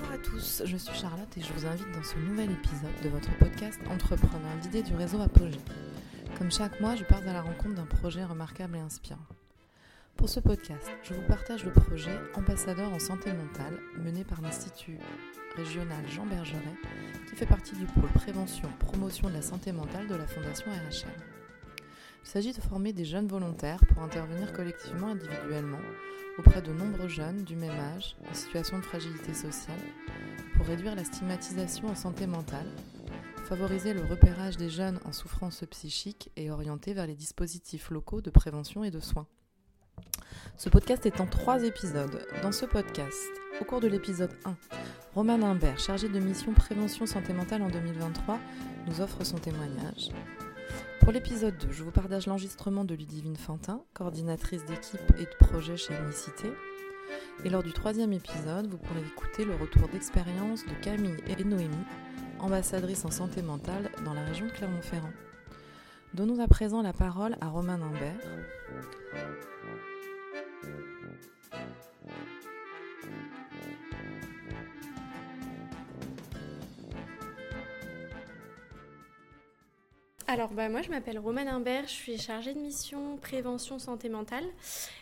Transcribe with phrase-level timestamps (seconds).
[0.00, 3.10] Bonjour à tous, je suis Charlotte et je vous invite dans ce nouvel épisode de
[3.10, 5.60] votre podcast Entrepreneur d'idées du réseau Apogée.
[6.38, 9.26] Comme chaque mois, je pars à la rencontre d'un projet remarquable et inspirant.
[10.16, 14.98] Pour ce podcast, je vous partage le projet Ambassadeur en santé mentale mené par l'Institut
[15.56, 16.78] régional Jean Bergeret
[17.28, 21.10] qui fait partie du pôle prévention promotion de la santé mentale de la Fondation RHM.
[22.24, 25.80] Il s'agit de former des jeunes volontaires pour intervenir collectivement et individuellement
[26.40, 29.78] auprès de nombreux jeunes du même âge en situation de fragilité sociale
[30.56, 32.66] pour réduire la stigmatisation en santé mentale,
[33.44, 38.30] favoriser le repérage des jeunes en souffrance psychique et orienter vers les dispositifs locaux de
[38.30, 39.26] prévention et de soins.
[40.56, 42.26] Ce podcast est en trois épisodes.
[42.42, 43.28] Dans ce podcast,
[43.60, 44.56] au cours de l'épisode 1,
[45.14, 48.38] Roman Imbert, chargé de mission prévention santé mentale en 2023,
[48.86, 50.08] nous offre son témoignage.
[51.00, 55.76] Pour l'épisode 2, je vous partage l'enregistrement de Ludivine Fantin, coordinatrice d'équipe et de projet
[55.76, 56.52] chez Unicité.
[57.44, 61.86] Et lors du troisième épisode, vous pourrez écouter le retour d'expérience de Camille et Noémie,
[62.38, 65.12] ambassadrices en santé mentale dans la région de Clermont-Ferrand.
[66.12, 68.20] Donnons à présent la parole à Romain Imbert.
[80.32, 84.44] Alors bah, moi je m'appelle Romane Imbert, je suis chargée de mission prévention santé mentale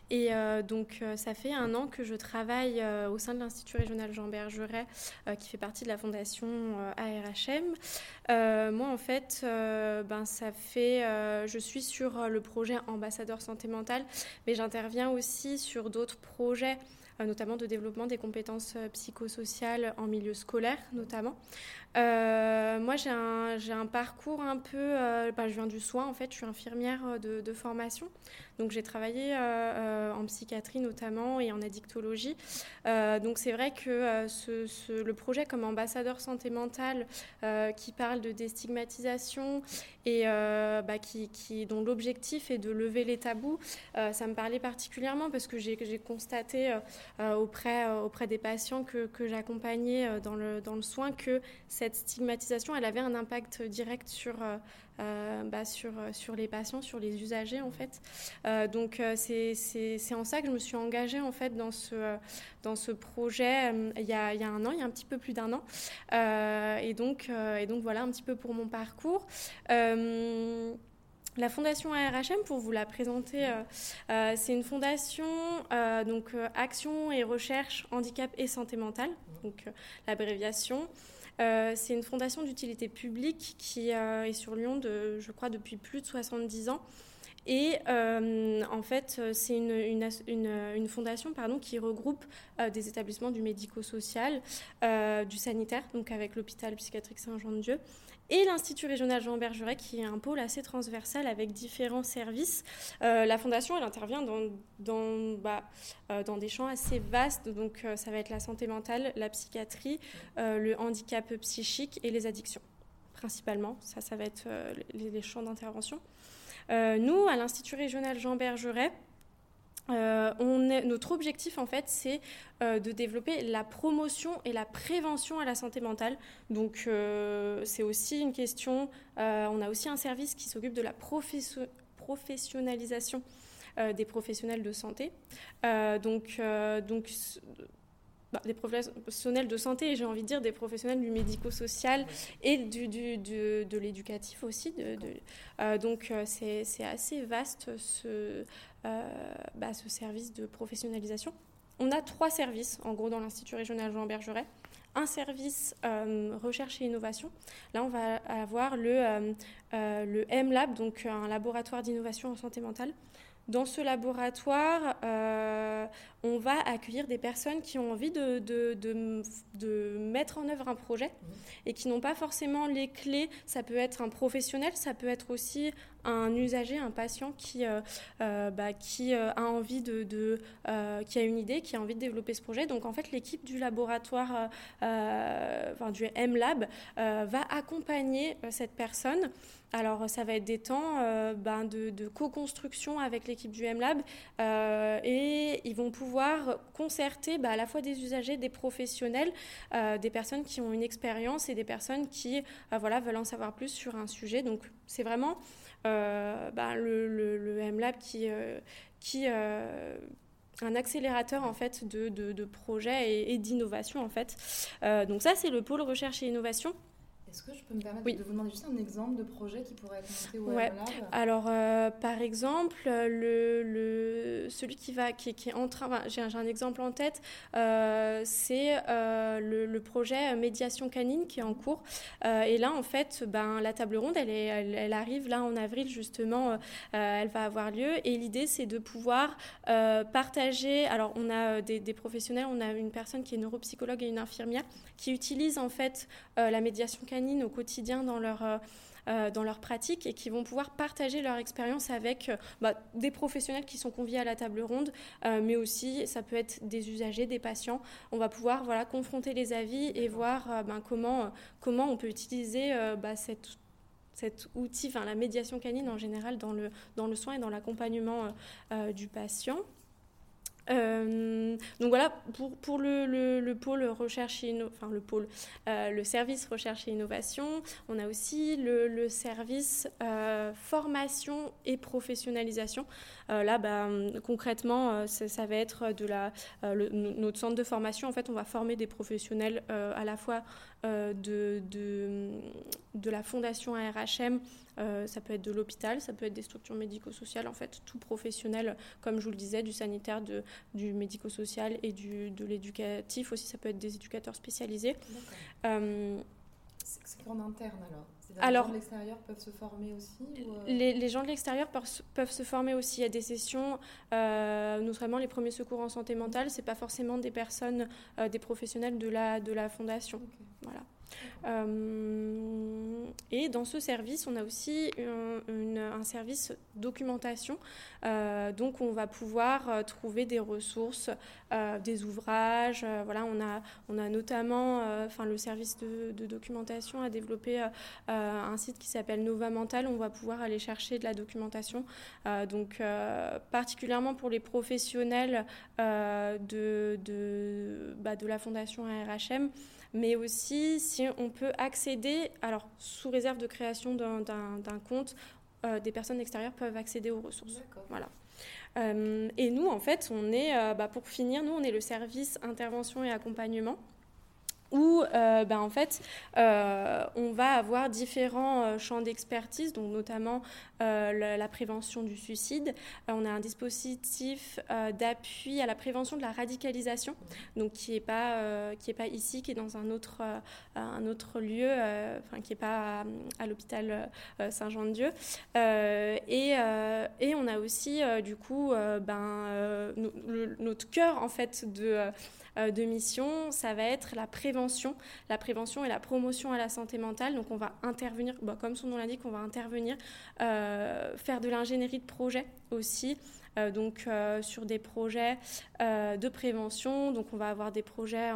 [0.09, 3.41] et euh, donc euh, ça fait un an que je travaille euh, au sein de
[3.41, 4.87] l'Institut régional Jean Bergeret
[5.39, 6.49] qui fait partie de la fondation
[6.97, 8.73] ARHM.
[8.73, 11.03] moi en fait ben, fait
[11.47, 14.07] je suis sur le projet ambassadeur santé mentale
[14.47, 16.79] mais j'interviens aussi sur d'autres projets
[17.21, 21.37] notamment de développement des compétences psychosociales en milieu scolaire notamment.
[21.97, 23.11] Euh, moi, j'ai
[23.73, 24.77] un, parcours un peu.
[24.77, 28.09] Euh, bah, je viens du soin, en fait, je suis infirmière euh, de, formation.
[28.59, 32.37] Donc, j'ai travaillé en psychiatrie notamment et en addictologie.
[32.85, 34.27] donc, c'est vrai que
[34.89, 37.07] le projet comme ambassadeur santé mentale
[37.77, 39.63] qui parle de déstigmatisation
[40.07, 43.61] et bah, qui, dont l'objectif est de lever les tabous,
[43.95, 46.77] ça me parlait particulièrement parce que j'ai constaté
[47.21, 51.41] auprès, auprès des patients que, que j'accompagnais dans le, dans le soin que
[51.79, 54.59] cette stigmatisation, elle avait un impact direct sur, euh,
[54.99, 58.01] euh, bah, euh, sur les patients, sur les usagers en fait.
[58.73, 59.55] donc c'est
[60.15, 62.17] en ça que je me suis engagée en fait dans ce,
[62.65, 64.91] dans ce projet il y, a, il, y a, un an, il y a un
[64.91, 65.63] petit peu plus d'un an.
[66.83, 67.31] et, donc,
[67.61, 69.25] et donc voilà un petit peu pour mon parcours.
[71.37, 73.47] La fondation ARHM, pour vous la présenter,
[74.09, 75.27] c'est une fondation
[76.07, 79.11] donc action et recherche handicap et santé mentale,
[79.45, 79.65] donc
[80.09, 80.89] l'abréviation.
[81.41, 86.01] Euh, c'est une fondation d'utilité publique qui euh, est sur Lyon, je crois, depuis plus
[86.01, 86.81] de 70 ans.
[87.49, 89.73] Et euh, en fait, c'est une,
[90.29, 92.25] une, fondation pardon, qui regroupe
[92.73, 94.41] des établissements du médico-social,
[94.83, 97.81] du sanitaire, donc avec l'hôpital psychiatrique Saint-Jean-de-Dieu,
[98.31, 102.63] et l'Institut régional Jean Bergeret, qui est un pôle assez transversal avec différents services.
[103.03, 105.63] Euh, la fondation, elle intervient dans, dans, bah,
[106.11, 109.31] euh, dans des champs assez vastes, donc euh, ça va être la santé mentale, la
[109.31, 109.99] psychiatrie,
[110.37, 112.61] le handicap psychique et les addictions,
[113.15, 113.77] principalement.
[113.81, 114.47] Ça, ça va être
[114.93, 116.01] les, champs d'intervention.
[116.71, 118.93] Nous, à l'Institut régional Jean Bergeret,
[119.91, 120.35] euh,
[120.85, 122.21] notre objectif, en fait, c'est
[122.63, 126.19] euh, de développer la promotion et la prévention à la santé mentale.
[126.51, 128.89] Donc, euh, c'est aussi une question.
[129.17, 133.23] on a aussi un service qui s'occupe de la professionnalisation
[133.97, 135.13] des professionnels de santé.
[138.33, 142.07] Bah, des professionnels de santé, j'ai envie de dire des professionnels du médico-social
[142.43, 144.73] et du, de l'éducatif aussi.
[144.73, 148.45] De, donc c'est assez vaste ce,
[148.85, 149.03] euh,
[149.55, 151.33] bah, ce service de professionnalisation.
[151.81, 154.45] On a trois services, en gros, dans l'Institut régional Jean Bergeret.
[154.95, 157.31] Un service euh, recherche et innovation.
[157.73, 159.35] Là, on va avoir le,
[159.73, 162.93] euh, le M-Lab, donc un laboratoire d'innovation en santé mentale.
[163.49, 164.97] Dans ce laboratoire,
[166.23, 168.77] on va accueillir des personnes qui ont envie de, de,
[169.55, 171.11] de, mettre en œuvre un projet
[171.67, 173.29] et qui n'ont pas forcément les clés.
[173.47, 175.73] Ça peut être un professionnel, ça peut être aussi
[176.05, 177.81] un usager, un patient qui, euh,
[178.21, 180.39] euh, bah, qui euh, a envie de,
[181.07, 182.67] qui a une idée, qui a envie de développer ce projet.
[182.67, 186.67] Donc en fait, l'équipe du laboratoire, enfin du M-Lab,
[186.97, 189.31] va accompagner cette personne.
[189.73, 191.03] Alors ça va être des temps
[191.37, 193.99] ben, de, co-construction avec l'équipe du M-Lab
[195.05, 199.33] et ils vont pouvoir concerter bah, à la fois des usagers, des professionnels,
[199.75, 202.39] euh, des personnes qui ont une expérience et des personnes qui
[202.73, 204.43] euh, voilà, veulent en savoir plus sur un sujet.
[204.43, 205.39] Donc c'est vraiment
[205.87, 208.29] euh, bah, le, le, MLab qui,
[209.01, 214.37] qui un accélérateur en fait de, de, projets et, et d'innovation en fait.
[215.07, 216.75] donc ça c'est le pôle recherche et innovation.
[217.31, 219.75] Est-ce que je peux me permettre de vous demander juste un exemple de projet qui
[219.75, 220.73] pourrait être monté au ouais.
[221.13, 226.23] Alors, euh, par exemple, le, le, celui qui, va, qui, qui est en train, j'ai
[226.23, 227.21] un, exemple en tête,
[227.55, 231.83] euh, c'est euh, le, projet Médiation canine qui est en cours.
[232.25, 235.89] et là, en fait, ben, la table ronde, elle, est, elle, arrive là en avril,
[235.89, 236.59] justement,
[236.93, 237.95] elle va avoir lieu.
[238.05, 240.87] Et l'idée, c'est de pouvoir partager.
[240.87, 244.19] Alors, on a des, des, professionnels, on a une personne qui est neuropsychologue et une
[244.19, 244.65] infirmière
[244.97, 248.59] qui utilisent en fait la médiation canine au quotidien dans leur, euh,
[249.09, 253.11] euh, dans leur pratique et qui vont pouvoir partager leur expérience avec euh, bah, des
[253.11, 254.93] professionnels qui sont conviés à la table ronde,
[255.25, 257.81] mais aussi ça peut être des usagers, des patients.
[258.13, 262.73] On va pouvoir voilà, confronter les avis et voir ben, comment, comment on peut utiliser
[262.99, 263.59] bah, cette
[264.15, 267.51] cet outil, enfin la médiation canine en général dans le, dans le soin et dans
[267.51, 268.35] l'accompagnement
[268.93, 269.59] du patient.
[270.71, 272.13] Euh, donc voilà,
[272.63, 273.07] pour, le,
[273.41, 275.29] le, pôle recherche et enfin le pôle,
[275.69, 282.87] euh, le service recherche et innovation, on a aussi le, service euh, formation et professionnalisation.
[283.29, 283.89] là, bah,
[284.25, 286.33] concrètement, ça, va être de la,
[286.75, 288.09] notre centre de formation.
[288.09, 290.43] En fait, on va former des professionnels à la fois
[290.85, 294.41] de, de, la fondation ARHM
[294.79, 297.99] euh, ça peut être de l'hôpital, ça peut être des structures médico-sociales, en fait, tout
[297.99, 300.43] professionnel, comme je vous le disais, du sanitaire, de,
[300.75, 304.97] du médico-social et du, de l'éducatif aussi, ça peut être des éducateurs spécialisés.
[305.67, 306.21] Euh,
[306.85, 308.07] c'est en interne alors
[308.41, 310.65] alors, les gens de l'extérieur peuvent se former aussi euh?
[310.67, 313.01] les, les, gens de l'extérieur peuvent, se former aussi.
[313.01, 313.79] Il y a des sessions,
[314.13, 317.89] euh, notamment les premiers secours en santé mentale, ce n'est pas forcément des personnes,
[318.31, 320.21] des professionnels de la, de la fondation.
[320.63, 320.81] Voilà.
[321.45, 327.59] Euh, et dans ce service, on a aussi un, service documentation.
[328.05, 331.11] Euh, donc, on va pouvoir euh, trouver des ressources,
[331.83, 332.85] des ouvrages.
[333.05, 337.65] voilà, on a, on a notamment, enfin, le service de, documentation a développé
[338.07, 339.87] un site qui s'appelle Nova Mental.
[339.87, 341.85] On va pouvoir aller chercher de la documentation.
[342.51, 342.83] donc,
[343.51, 345.47] particulièrement pour les professionnels
[345.79, 346.99] de,
[347.99, 349.51] bah, de la fondation ARHM
[349.93, 355.17] mais aussi si on peut accéder, alors sous réserve de création d'un compte,
[355.65, 357.63] euh, des personnes extérieures peuvent accéder aux ressources.
[357.89, 358.09] Voilà.
[358.77, 361.81] Euh, et nous, en fait, on est, euh, bah, pour finir, nous, on est le
[361.81, 363.77] service intervention et accompagnement
[364.71, 366.01] où euh, ben, en fait
[366.37, 370.43] euh, on va avoir différents euh, champs d'expertise, donc notamment
[370.81, 372.75] la, prévention du suicide.
[373.09, 374.61] on a un dispositif
[374.99, 377.17] d'appui à la prévention de la radicalisation,
[377.57, 380.23] donc qui n'est pas qui est pas ici, qui est dans un autre
[380.77, 383.05] un autre lieu, enfin qui n'est pas
[383.39, 384.11] à, l'hôpital
[384.51, 385.11] Saint-Jean-de-Dieu.
[385.57, 386.55] et,
[387.21, 389.95] et on a aussi du coup ben
[390.59, 392.11] notre cœur en fait de euh,
[392.59, 394.95] de mission, ça va être la prévention,
[395.29, 397.35] la prévention et la promotion à la santé mentale.
[397.35, 399.97] Donc on va intervenir, bah, comme son nom l'indique, on va intervenir,
[400.41, 403.19] euh, faire de l'ingénierie de projet aussi.
[403.59, 404.07] Euh, donc
[404.43, 405.37] sur des projets
[405.81, 407.13] de prévention.
[407.13, 408.31] Donc on va avoir des projets,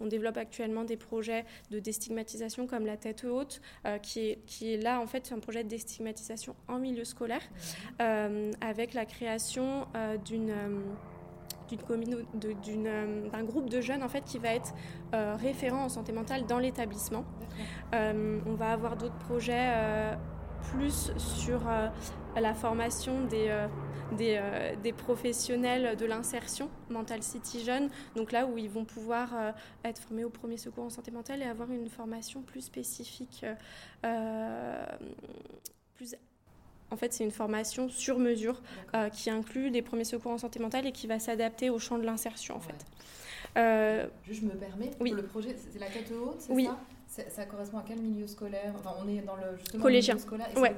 [0.00, 3.60] on, développe actuellement des projets de déstigmatisation comme la tête haute,
[4.02, 7.42] qui, est, qui est là en fait un projet de déstigmatisation en milieu scolaire,
[8.60, 9.86] avec la création
[10.24, 10.80] d'une euh,
[11.74, 14.74] d'un groupe de jeunes en fait qui va être
[15.14, 17.24] euh, référent en santé mentale dans l'établissement.
[17.94, 19.72] Euh, on va avoir d'autres projets
[20.72, 21.60] plus sur
[22.34, 23.66] la formation des,
[24.16, 24.40] des,
[24.82, 29.28] des, professionnels de l'insertion Mental City Jeunes, donc là où ils vont pouvoir
[29.84, 33.46] être formés au premier secours en santé mentale et avoir une formation plus spécifique,
[35.94, 36.16] plus
[36.90, 38.62] en fait, c'est une formation sur mesure
[38.94, 41.98] euh, qui inclut les premiers secours en santé mentale et qui va s'adapter au champ
[41.98, 42.86] de l'insertion, en fait.
[43.56, 45.10] Euh, je me permets, oui.
[45.10, 46.66] le projet, c'est la haute, c'est oui.
[47.08, 47.24] ça?
[47.30, 48.74] Ça correspond à quel milieu scolaire?
[48.78, 50.18] Enfin, On est dans le justement collégien.
[50.18, 50.48] scolaire.
[50.56, 50.74] Ouais.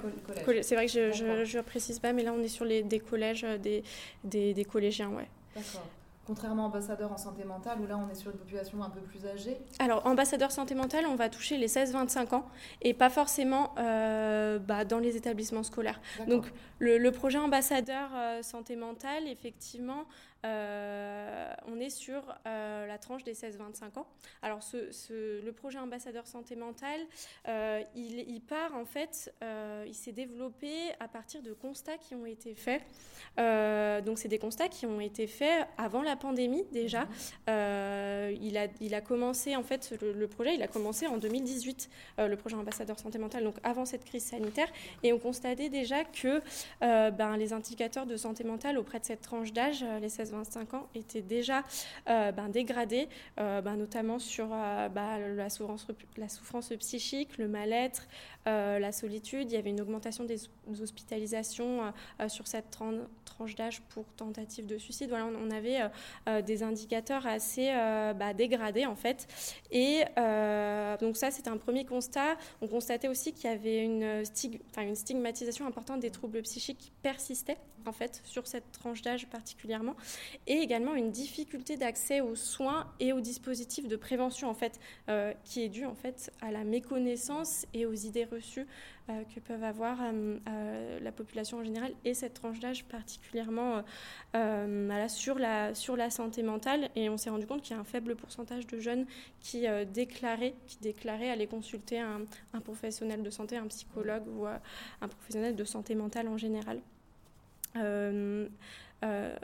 [0.63, 3.45] C'est vrai que je ne précise pas, mais là on est sur les, des collèges,
[3.45, 3.83] euh, des,
[4.23, 5.27] des, des collégiens, ouais.
[5.57, 5.87] D'accord.
[6.29, 9.01] Contrairement à ambassadeur en santé mentale, où là on est sur une population un peu
[9.01, 12.45] plus âgée Alors, ambassadeur santé mentale, on va toucher les 16-25 ans
[12.83, 16.03] et pas forcément euh, bah, dans les établissements scolaires.
[16.27, 20.05] Donc, le, projet ambassadeur euh, santé mentale, effectivement,
[20.45, 24.07] euh, on est sur euh, la tranche des 16-25 ans.
[24.43, 27.01] Alors, ce, le projet ambassadeur santé mentale,
[27.49, 29.35] euh, il, part en fait,
[29.87, 32.83] il s'est développé à partir de constats qui ont été faits.
[34.05, 37.05] donc, c'est des constats qui ont été faits avant la pandémie déjà.
[37.49, 38.37] Mhm.
[38.41, 42.37] il, a, il a commencé en fait le, projet, il a commencé en 2018, le
[42.37, 44.69] projet ambassadeur santé mentale, donc avant cette crise sanitaire,
[45.03, 46.41] et on constatait déjà que
[46.81, 50.89] ben, les indicateurs de santé mentale auprès de cette tranche d'âge, les 16 16-25 ans
[50.95, 51.63] étaient déjà
[52.07, 58.09] ben, dégradés, ben, notamment sur la, souffrance, la souffrance psychique, le mal-être,
[58.47, 59.51] la solitude.
[59.51, 60.49] Il y avait une augmentation des
[60.81, 61.93] hospitalisations
[62.29, 65.11] sur cette tranche d'âge pour tentative de suicide.
[65.11, 65.81] Voilà, on, avait
[66.43, 67.71] des indicateurs assez
[68.17, 69.27] bah, dégradés en fait.
[69.71, 70.05] Et
[71.01, 72.37] donc ça, c'est un premier constat.
[72.63, 74.25] On constatait aussi qu'il y avait une,
[74.95, 79.97] stigmatisation importante des troubles psychiques qui persistaient en fait sur cette tranche d'âge particulièrement
[80.47, 84.79] et également une difficulté d'accès aux soins et aux dispositifs de prévention en fait
[85.09, 88.67] euh, qui est due en fait à la méconnaissance et aux idées reçues
[89.09, 93.83] euh, que peuvent avoir euh, la population en général et cette tranche d'âge particulièrement
[95.09, 98.67] sur la santé mentale et on s'est rendu compte qu'il y a un faible pourcentage
[98.67, 99.07] de jeunes
[99.41, 102.21] qui déclaraient qui déclaraient aller consulter un,
[102.61, 106.81] professionnel de santé un psychologue ou un professionnel de santé mentale en général.
[107.79, 108.49] Euh,
[109.05, 109.37] euh,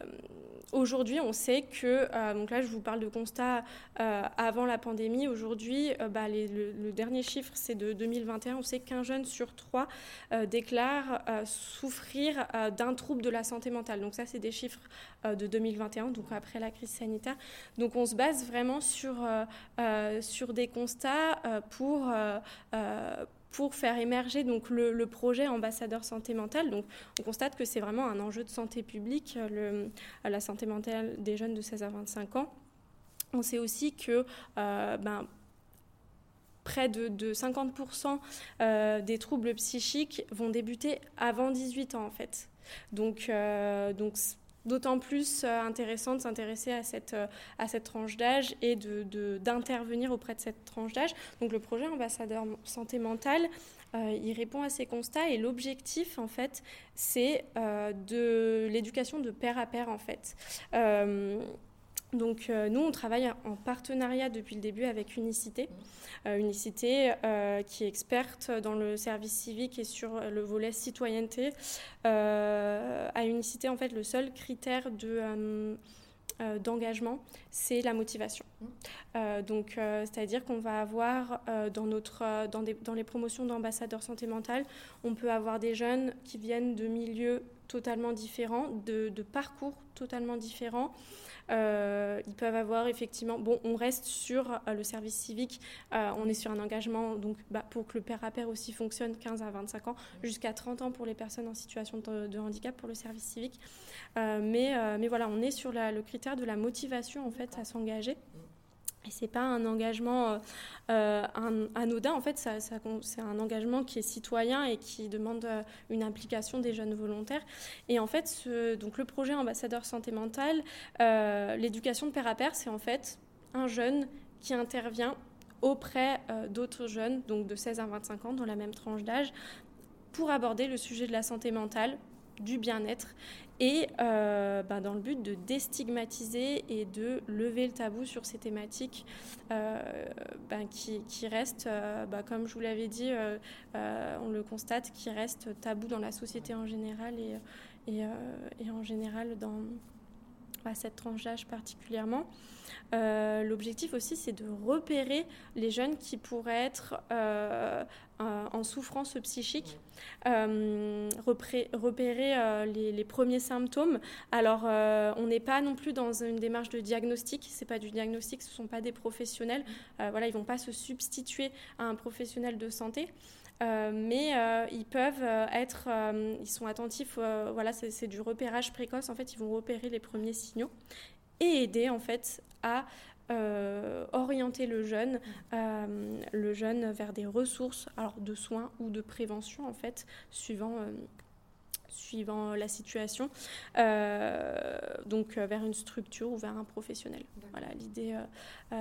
[0.73, 3.63] aujourd'hui, on sait que, euh, donc là je vous parle de constats
[3.97, 9.25] avant la pandémie, aujourd'hui bah, le, dernier chiffre c'est de 2021, on sait qu'un jeune
[9.25, 9.87] sur trois
[10.51, 14.01] déclare souffrir d'un trouble de la santé mentale.
[14.01, 14.81] Donc ça c'est des chiffres
[15.25, 17.37] de 2021, donc après la crise sanitaire.
[17.79, 19.15] Donc on se base vraiment sur,
[20.21, 22.13] sur des constats pour
[23.55, 26.71] pour faire émerger donc le, projet ambassadeur santé mentale.
[26.71, 26.85] Donc,
[27.21, 29.91] on constate que c'est vraiment un enjeu de santé publique, le,
[30.25, 32.53] la santé mentale des jeunes de 16 à 25 ans.
[33.33, 34.27] On sait aussi que
[34.59, 35.29] euh, ben,
[36.65, 38.19] près de, 50%
[38.61, 42.49] euh, des troubles psychiques vont débuter avant 18 ans en fait.
[42.91, 44.15] Donc, euh, donc
[44.65, 47.27] d'autant plus euh, intéressant de s'intéresser à cette, euh,
[47.59, 51.15] à cette tranche d'âge et d'intervenir de, auprès de cette tranche d'âge.
[51.41, 53.43] Donc le projet ambassadeur santé mentale,
[53.95, 56.63] euh, il répond à ces constats et l'objectif en fait
[56.95, 60.37] c'est de l'éducation de pair à pair en fait.
[62.15, 65.69] Donc nous, on travaille en partenariat depuis le début avec Unicité.
[66.27, 67.13] Unicité
[67.67, 71.51] qui est experte dans le service civique et sur le volet citoyenneté.
[72.05, 75.77] à Unicité, en fait, le seul critère de...
[76.59, 77.19] d'engagement,
[77.51, 78.45] c'est la motivation.
[79.15, 79.43] Mmh.
[79.43, 81.41] donc, c'est-à-dire qu'on va avoir
[81.73, 84.65] dans, notre, dans, les promotions d'ambassadeurs santé mentale,
[85.03, 90.93] on peut avoir des jeunes qui viennent de milieux totalement différents, de, parcours totalement différents.
[91.51, 95.61] Euh, ils peuvent avoir effectivement, bon, on reste sur euh, le service civique,
[95.93, 98.73] euh, on est sur un engagement donc bah, pour que le pair à pair aussi
[98.73, 102.75] fonctionne 15 à 25 ans, jusqu'à 30 ans pour les personnes en situation de, handicap
[102.75, 103.61] pour le service civique.
[104.17, 108.17] mais, mais voilà, on est sur le critère de la motivation en fait à s'engager.
[109.07, 110.39] Et c'est pas un engagement euh,
[110.91, 116.03] euh, anodin, en fait, c'est un engagement qui est citoyen et qui demande euh, une
[116.03, 117.43] implication des jeunes volontaires.
[117.89, 118.49] Et en fait,
[118.81, 120.63] donc le projet ambassadeur santé mentale,
[121.59, 123.19] l'éducation de pair à pair, c'est en fait
[123.53, 124.07] un jeune
[124.41, 125.15] qui intervient
[125.63, 126.21] auprès
[126.51, 129.33] d'autres jeunes, donc de 16 à 25 ans, dans la même tranche d'âge,
[130.13, 131.99] pour aborder le sujet de la santé mentale,
[132.41, 133.15] du bien-être
[133.65, 138.37] et euh, bah, dans le but de déstigmatiser et de lever le tabou sur ces
[138.37, 139.07] thématiques
[139.51, 139.81] euh,
[140.51, 143.11] bah, qui, qui, restent, euh, bah, comme je vous l'avais dit,
[143.75, 147.39] on le constate, qui restent tabou dans la société en général et,
[147.89, 149.63] et en général dans
[150.73, 152.27] cette tranche d'âge particulièrement.
[152.93, 157.03] L'objectif aussi, c'est de repérer les jeunes qui pourraient être
[158.21, 159.77] euh, en souffrance psychique,
[160.29, 163.99] euh, repérer euh, les, premiers symptômes.
[164.31, 164.63] Alors,
[165.19, 168.51] on n'est pas non plus dans une démarche de diagnostic, c'est pas du diagnostic, ce
[168.51, 169.65] sont pas des professionnels.
[169.99, 173.09] voilà, ils vont pas se substituer à un professionnel de santé.
[173.93, 174.33] Mais
[174.73, 175.89] ils peuvent être,
[176.41, 180.33] ils sont attentifs, voilà, c'est du repérage précoce, en fait, ils vont repérer les premiers
[180.33, 180.71] signaux
[181.41, 182.87] et aider en fait à
[183.31, 185.19] euh, orienter le jeune,
[185.55, 190.77] euh, le jeune vers des ressources alors de soins ou de prévention en fait, suivant,
[190.79, 190.93] euh,
[191.95, 193.31] suivant la situation,
[195.07, 197.23] donc vers une structure ou vers un professionnel.
[197.53, 198.17] Voilà l'idée,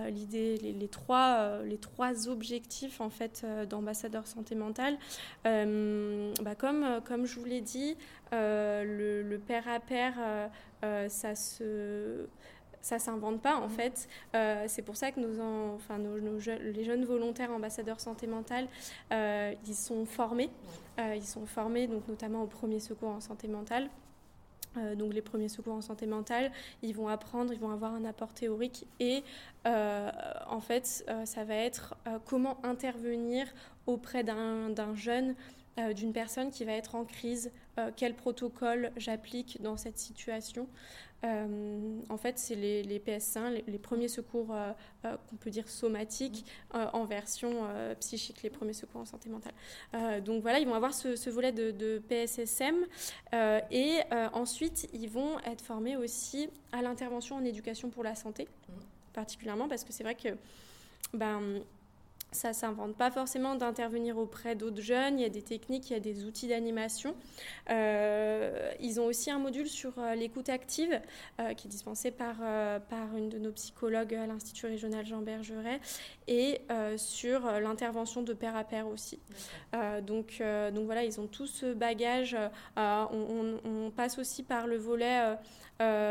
[0.09, 4.97] l'idée les, trois, les trois objectifs en fait d'ambassadeur santé mentale.
[5.43, 7.95] Bah, comme, comme je vous l'ai dit,
[8.31, 10.13] le, le, pair à pair,
[11.09, 12.27] ça se
[12.83, 13.71] ça s'invente pas en mm.
[13.71, 14.07] fait.
[14.35, 18.67] Euh, c'est pour ça que nos, enfin, nos, les jeunes volontaires ambassadeurs santé mentale,
[19.11, 20.51] euh, ils sont formés.
[20.99, 23.89] Euh, ils sont formés donc notamment au premier secours en santé mentale.
[24.97, 28.33] donc les premiers secours en santé mentale, ils vont apprendre, ils vont avoir un apport
[28.33, 29.23] théorique et
[29.65, 33.45] en fait ça va être comment intervenir
[33.85, 35.35] auprès d'un jeune
[35.95, 37.51] d'une personne qui va être en crise,
[37.95, 40.67] quel protocole j'applique dans cette situation.
[41.23, 44.55] en fait, c'est les, les, PS1, les, premiers secours
[45.01, 47.67] qu'on peut dire somatiques en version
[47.99, 50.23] psychique, les premiers secours en santé mentale.
[50.23, 52.85] donc voilà, ils vont avoir ce, volet de, de PSSM
[53.71, 53.99] et
[54.33, 58.73] ensuite ils vont être formés aussi à l'intervention en éducation pour la santé, mmh.
[59.13, 60.37] particulièrement parce que c'est vrai que
[61.13, 61.61] ben,
[62.33, 65.19] ça ne s'invente pas forcément d'intervenir auprès d'autres jeunes.
[65.19, 67.15] Il y a des techniques, il y a des outils d'animation.
[67.69, 70.99] Euh, ils ont aussi un module sur euh, l'écoute active
[71.39, 72.37] euh, qui est dispensé par,
[72.89, 75.79] par une de nos psychologues à l'Institut régional Jean Bergeret
[76.27, 76.61] et
[76.97, 79.19] sur l'intervention de pair à pair aussi.
[80.01, 80.41] donc,
[80.73, 82.37] donc voilà, ils ont tout ce bagage.
[82.77, 85.35] On, on, passe aussi par le volet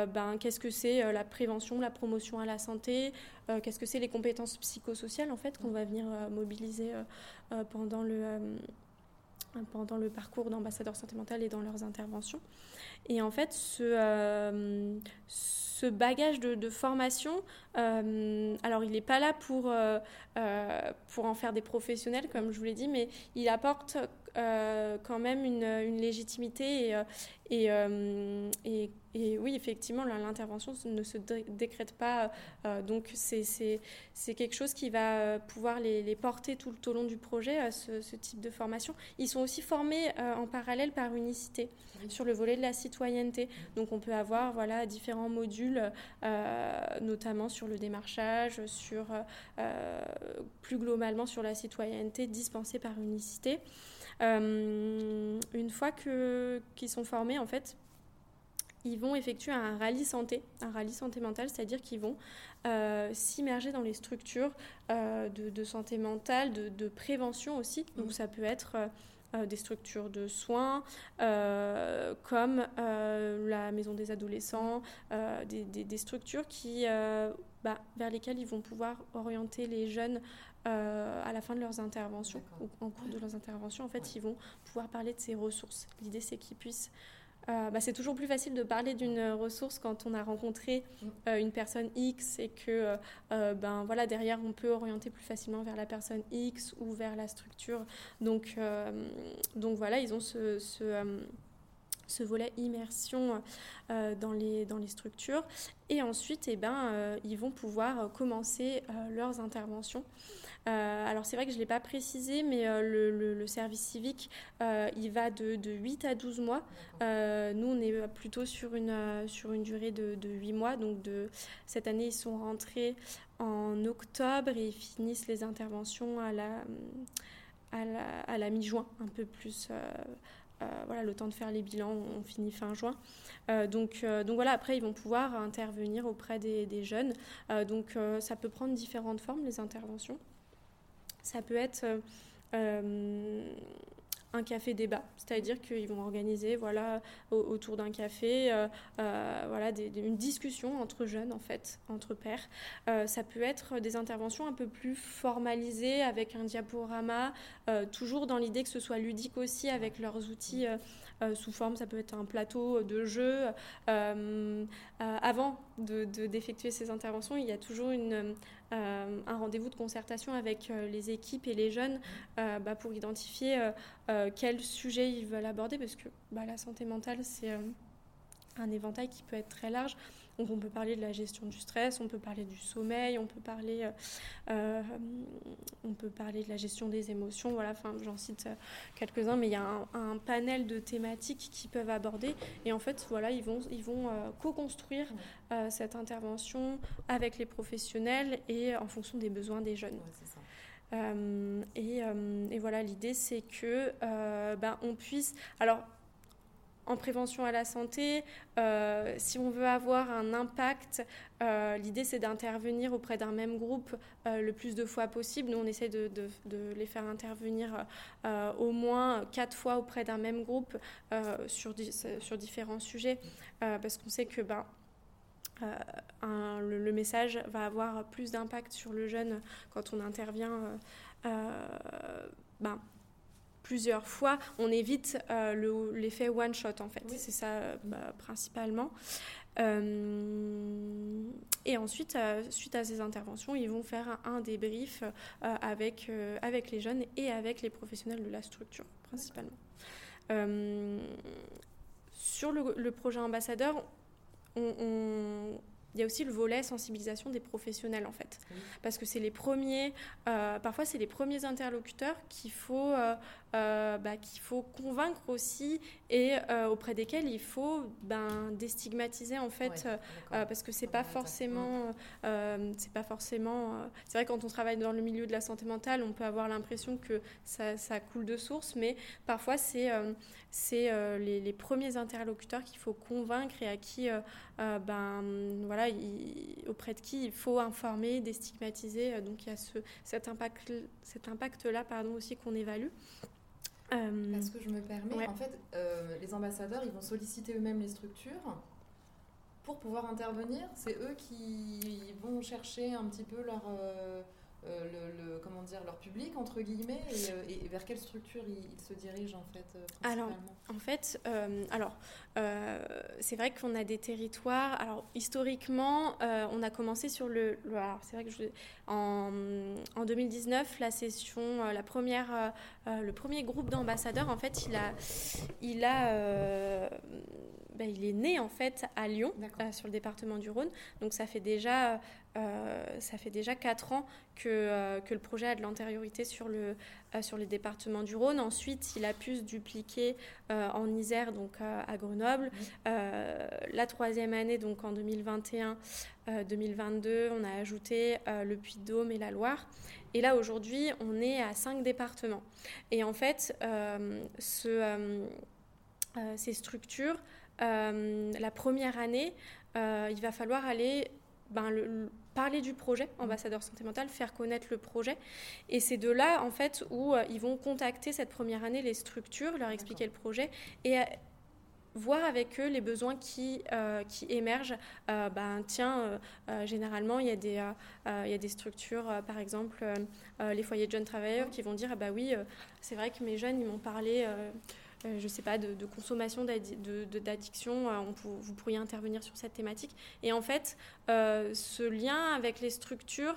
[0.07, 3.13] ben, qu'est-ce que c'est la prévention, la promotion à la santé,
[3.51, 7.65] euh, qu'est-ce que c'est les compétences psychosociales en fait qu'on va venir euh, mobiliser euh,
[7.65, 8.39] pendant le
[9.71, 12.41] pendant le parcours d'ambassadeur santé mentale et dans leurs interventions.
[13.07, 14.99] Et en fait, ce,
[15.29, 17.43] ce bagage de, formation,
[17.75, 19.73] alors il n'est pas là pour,
[21.15, 23.97] pour en faire des professionnels, comme je vous l'ai dit, mais il apporte
[24.35, 26.95] quand même une, une légitimité
[27.51, 27.69] et,
[28.65, 32.33] et, et oui, effectivement, l'intervention ne se décrète pas.
[32.65, 37.19] Euh, donc, c'est quelque chose qui va euh, pouvoir les, porter tout, au long du
[37.19, 38.95] projet, euh, ce, type de formation.
[39.19, 41.69] Ils sont aussi formés en parallèle par unicité
[42.09, 43.49] sur le volet de la citoyenneté.
[43.77, 45.93] Donc, on peut avoir voilà, différents modules,
[47.01, 49.07] notamment sur le démarchage, sur,
[50.63, 53.59] plus globalement sur la citoyenneté dispensée par unicité.
[54.21, 57.77] une fois qu'ils sont formés, en fait,
[58.85, 62.17] ils vont effectuer un rallye santé, un rallye santé mentale, c'est-à-dire qu'ils vont
[62.67, 64.51] euh, s'immerger dans les structures
[64.91, 67.87] euh, de, santé mentale, de, prévention aussi.
[67.97, 68.13] Donc mmh.
[68.13, 68.77] ça peut être
[69.35, 70.83] euh, des structures de soins
[71.19, 74.83] comme la maison des adolescents,
[75.47, 76.85] des, structures qui,
[77.65, 80.21] bah, vers lesquelles ils vont pouvoir orienter les jeunes
[80.65, 83.85] à la fin de leurs interventions, ou en cours de leurs interventions.
[83.85, 85.89] En fait, ils vont pouvoir parler de ces ressources.
[86.01, 86.93] L'idée, c'est qu'ils puissent
[87.49, 91.07] euh, bah, c'est toujours plus facile de parler d'une ressource quand on a rencontré mm.
[91.29, 92.97] euh, une personne X et que
[93.33, 97.17] euh, ben, voilà, derrière on peut orienter plus facilement vers la personne X ou vers
[97.17, 97.85] la structure.
[98.21, 98.57] Donc,
[99.57, 101.21] donc voilà, ils ont ce, ce,
[102.13, 103.43] ce volet immersion
[103.89, 105.45] dans, les, dans les structures.
[105.89, 110.05] Et ensuite, eh ben, ils vont pouvoir commencer leurs interventions.
[110.69, 114.31] Euh, alors c'est vrai que je ne l'ai pas précisé, mais euh, le, service civique,
[114.61, 116.63] euh, il va de, 8 à 12 mois.
[117.01, 120.77] nous, on est plutôt sur une, sur une durée de, 8 mois.
[120.77, 121.31] Donc de,
[121.67, 122.95] cette année, ils sont rentrés
[123.39, 126.65] en octobre et ils finissent les interventions à la,
[127.73, 129.69] à la, mi-juin, un peu plus.
[130.87, 132.95] Voilà, le temps de faire les bilans, on finit fin juin.
[133.71, 137.13] donc, donc voilà, après, ils vont pouvoir intervenir auprès des, jeunes.
[137.67, 140.19] donc ça peut prendre différentes formes, les interventions.
[141.23, 141.99] Ça peut être euh,
[142.55, 143.55] euh,
[144.33, 148.69] un café débat, c'est-à-dire qu'ils vont organiser voilà autour d'un café euh,
[149.49, 152.49] voilà une discussion entre jeunes en fait entre pairs.
[153.07, 157.33] ça peut être des interventions un peu plus formalisées avec un diaporama,
[157.91, 160.67] toujours dans l'idée que ce soit ludique aussi avec leurs outils
[161.35, 163.47] sous forme, ça peut être un plateau de jeu.
[164.99, 168.33] avant d'effectuer de, ces interventions, il y a toujours une, euh,
[168.73, 172.01] un rendez-vous de concertation avec euh, les équipes et les jeunes
[172.39, 173.59] euh, bah, pour identifier
[174.37, 177.57] quels sujets ils veulent aborder, parce que bah, la santé mentale, c'est
[178.57, 179.97] un éventail qui peut être très large.
[180.39, 183.27] Donc on peut parler de la gestion du stress, on peut parler du sommeil, on
[183.27, 183.91] peut parler, euh,
[184.51, 184.83] euh,
[185.85, 187.53] on peut parler de la gestion des émotions.
[187.53, 188.55] Voilà, enfin j'en cite euh,
[188.95, 192.35] quelques-uns, mais il y a un, panel de thématiques qui peuvent aborder.
[192.65, 194.09] Et en fait, voilà, ils vont, ils vont
[194.41, 195.13] co-construire
[195.69, 199.99] cette intervention avec les professionnels et en fonction des besoins des jeunes.
[201.75, 202.03] et,
[202.51, 203.93] et, voilà, l'idée c'est que
[204.57, 205.35] ben, on puisse.
[205.59, 205.85] Alors,
[206.87, 208.25] en prévention à la santé,
[208.59, 211.07] euh, si on veut avoir un impact,
[211.43, 215.51] euh, l'idée c'est d'intervenir auprès d'un même groupe euh, le plus de fois possible.
[215.51, 216.11] Nous, on essaie de,
[216.77, 217.87] les faire intervenir
[218.59, 220.77] au moins quatre fois auprès d'un même groupe
[221.47, 223.19] sur, différents sujets,
[223.61, 224.65] parce qu'on sait que ben,
[226.23, 229.41] le, message va avoir plus d'impact sur le jeune
[229.71, 230.79] quand on intervient
[232.61, 232.79] ben,
[233.63, 235.19] plusieurs fois, on évite
[235.95, 237.05] l'effet one shot en fait.
[237.17, 238.91] C'est ça bah, principalement.
[239.59, 239.63] et
[241.77, 242.17] ensuite,
[242.51, 245.05] suite à ces interventions, ils vont faire un, débrief
[245.41, 246.11] avec,
[246.43, 249.57] avec les jeunes et avec les professionnels de la structure principalement.
[252.13, 253.85] sur le, projet ambassadeur,
[254.57, 255.59] on,
[255.95, 258.39] il y a aussi le volet sensibilisation des professionnels en fait.
[258.83, 259.93] Parce que c'est les premiers,
[260.29, 263.15] euh, parfois c'est les premiers interlocuteurs qu'il faut, euh,
[263.55, 266.33] euh, bah, qu'il faut convaincre aussi et
[266.69, 269.87] auprès desquels il faut ben, déstigmatiser en fait.
[270.31, 273.89] parce que c'est pas, forcément, c'est pas forcément.
[274.05, 276.49] c'est vrai quand on travaille dans le milieu de la santé mentale, on peut avoir
[276.49, 279.91] l'impression que ça, ça, coule de source, mais parfois c'est
[280.51, 284.09] c'est les, les, premiers interlocuteurs qu'il faut convaincre et à qui
[284.59, 285.23] ben,
[285.67, 285.87] voilà,
[286.69, 289.21] auprès de qui il faut informer, déstigmatiser.
[289.21, 292.89] Donc il y a ce, cet impact, cet impact-là pardon, aussi qu'on évalue.
[293.93, 297.81] Euh, Parce que je me permets, en fait, euh, les ambassadeurs, ils vont solliciter eux-mêmes
[297.81, 298.57] les structures
[299.65, 300.69] pour pouvoir intervenir.
[300.75, 303.63] C'est eux qui vont chercher un petit peu leur...
[303.69, 304.23] Euh,
[304.65, 308.93] euh, le, comment dire, leur public, entre guillemets, et, euh, vers quelle structure ils, se
[308.93, 310.31] dirigent en fait euh, Alors,
[310.73, 311.21] en fait,
[311.73, 311.97] alors,
[313.19, 314.81] c'est vrai qu'on a des territoires.
[314.81, 317.59] Alors, historiquement, on a commencé sur le.
[317.75, 318.45] alors, c'est vrai que je,
[318.87, 319.33] en,
[319.97, 322.53] en, 2019, la session, la première,
[322.87, 324.93] le premier groupe d'ambassadeurs, en fait, il a.
[325.61, 326.89] Il a
[327.83, 329.33] ben, il est né en fait à Lyon,
[329.73, 330.71] sur le département du Rhône.
[331.01, 332.01] Donc ça fait déjà
[332.37, 336.49] euh, ça fait déjà 4 ans que, euh, que, le projet a de l'antériorité sur,
[336.49, 336.77] le,
[337.15, 338.41] euh, sur les départements du Rhône.
[338.41, 340.17] Ensuite, il a pu se dupliquer
[340.51, 342.51] en Isère, donc à Grenoble.
[342.85, 349.67] la troisième année, donc en 2021-2022, on a ajouté le Puy-de-Dôme et la Loire.
[350.13, 352.43] Et là, aujourd'hui, on est à 5 départements.
[352.91, 353.57] Et en fait,
[354.39, 355.27] ce,
[356.37, 357.17] ces structures,
[357.61, 359.35] la première année,
[359.75, 361.11] il va falloir aller
[361.51, 365.17] ben, le, parler du projet, ambassadeur santé mentale, faire connaître le projet.
[365.69, 368.95] Et c'est de là, en fait, où euh, ils vont contacter cette première année les
[368.95, 370.51] structures, leur expliquer le projet
[370.85, 371.05] et euh,
[371.95, 374.77] voir avec eux les besoins qui, euh, qui émergent.
[375.09, 376.19] ben, tiens,
[376.65, 377.63] généralement, il y, a des,
[378.07, 379.85] il y a des structures, par exemple,
[380.41, 382.35] les foyers de jeunes travailleurs, qui vont dire, ah bah oui,
[382.81, 384.27] c'est vrai que mes jeunes, ils m'ont parlé
[385.05, 389.95] euh, je sais pas, de, consommation, d'addiction, euh, vous pourriez intervenir sur cette thématique.
[390.23, 390.77] Et en fait,
[391.11, 393.37] euh, ce lien avec les structures,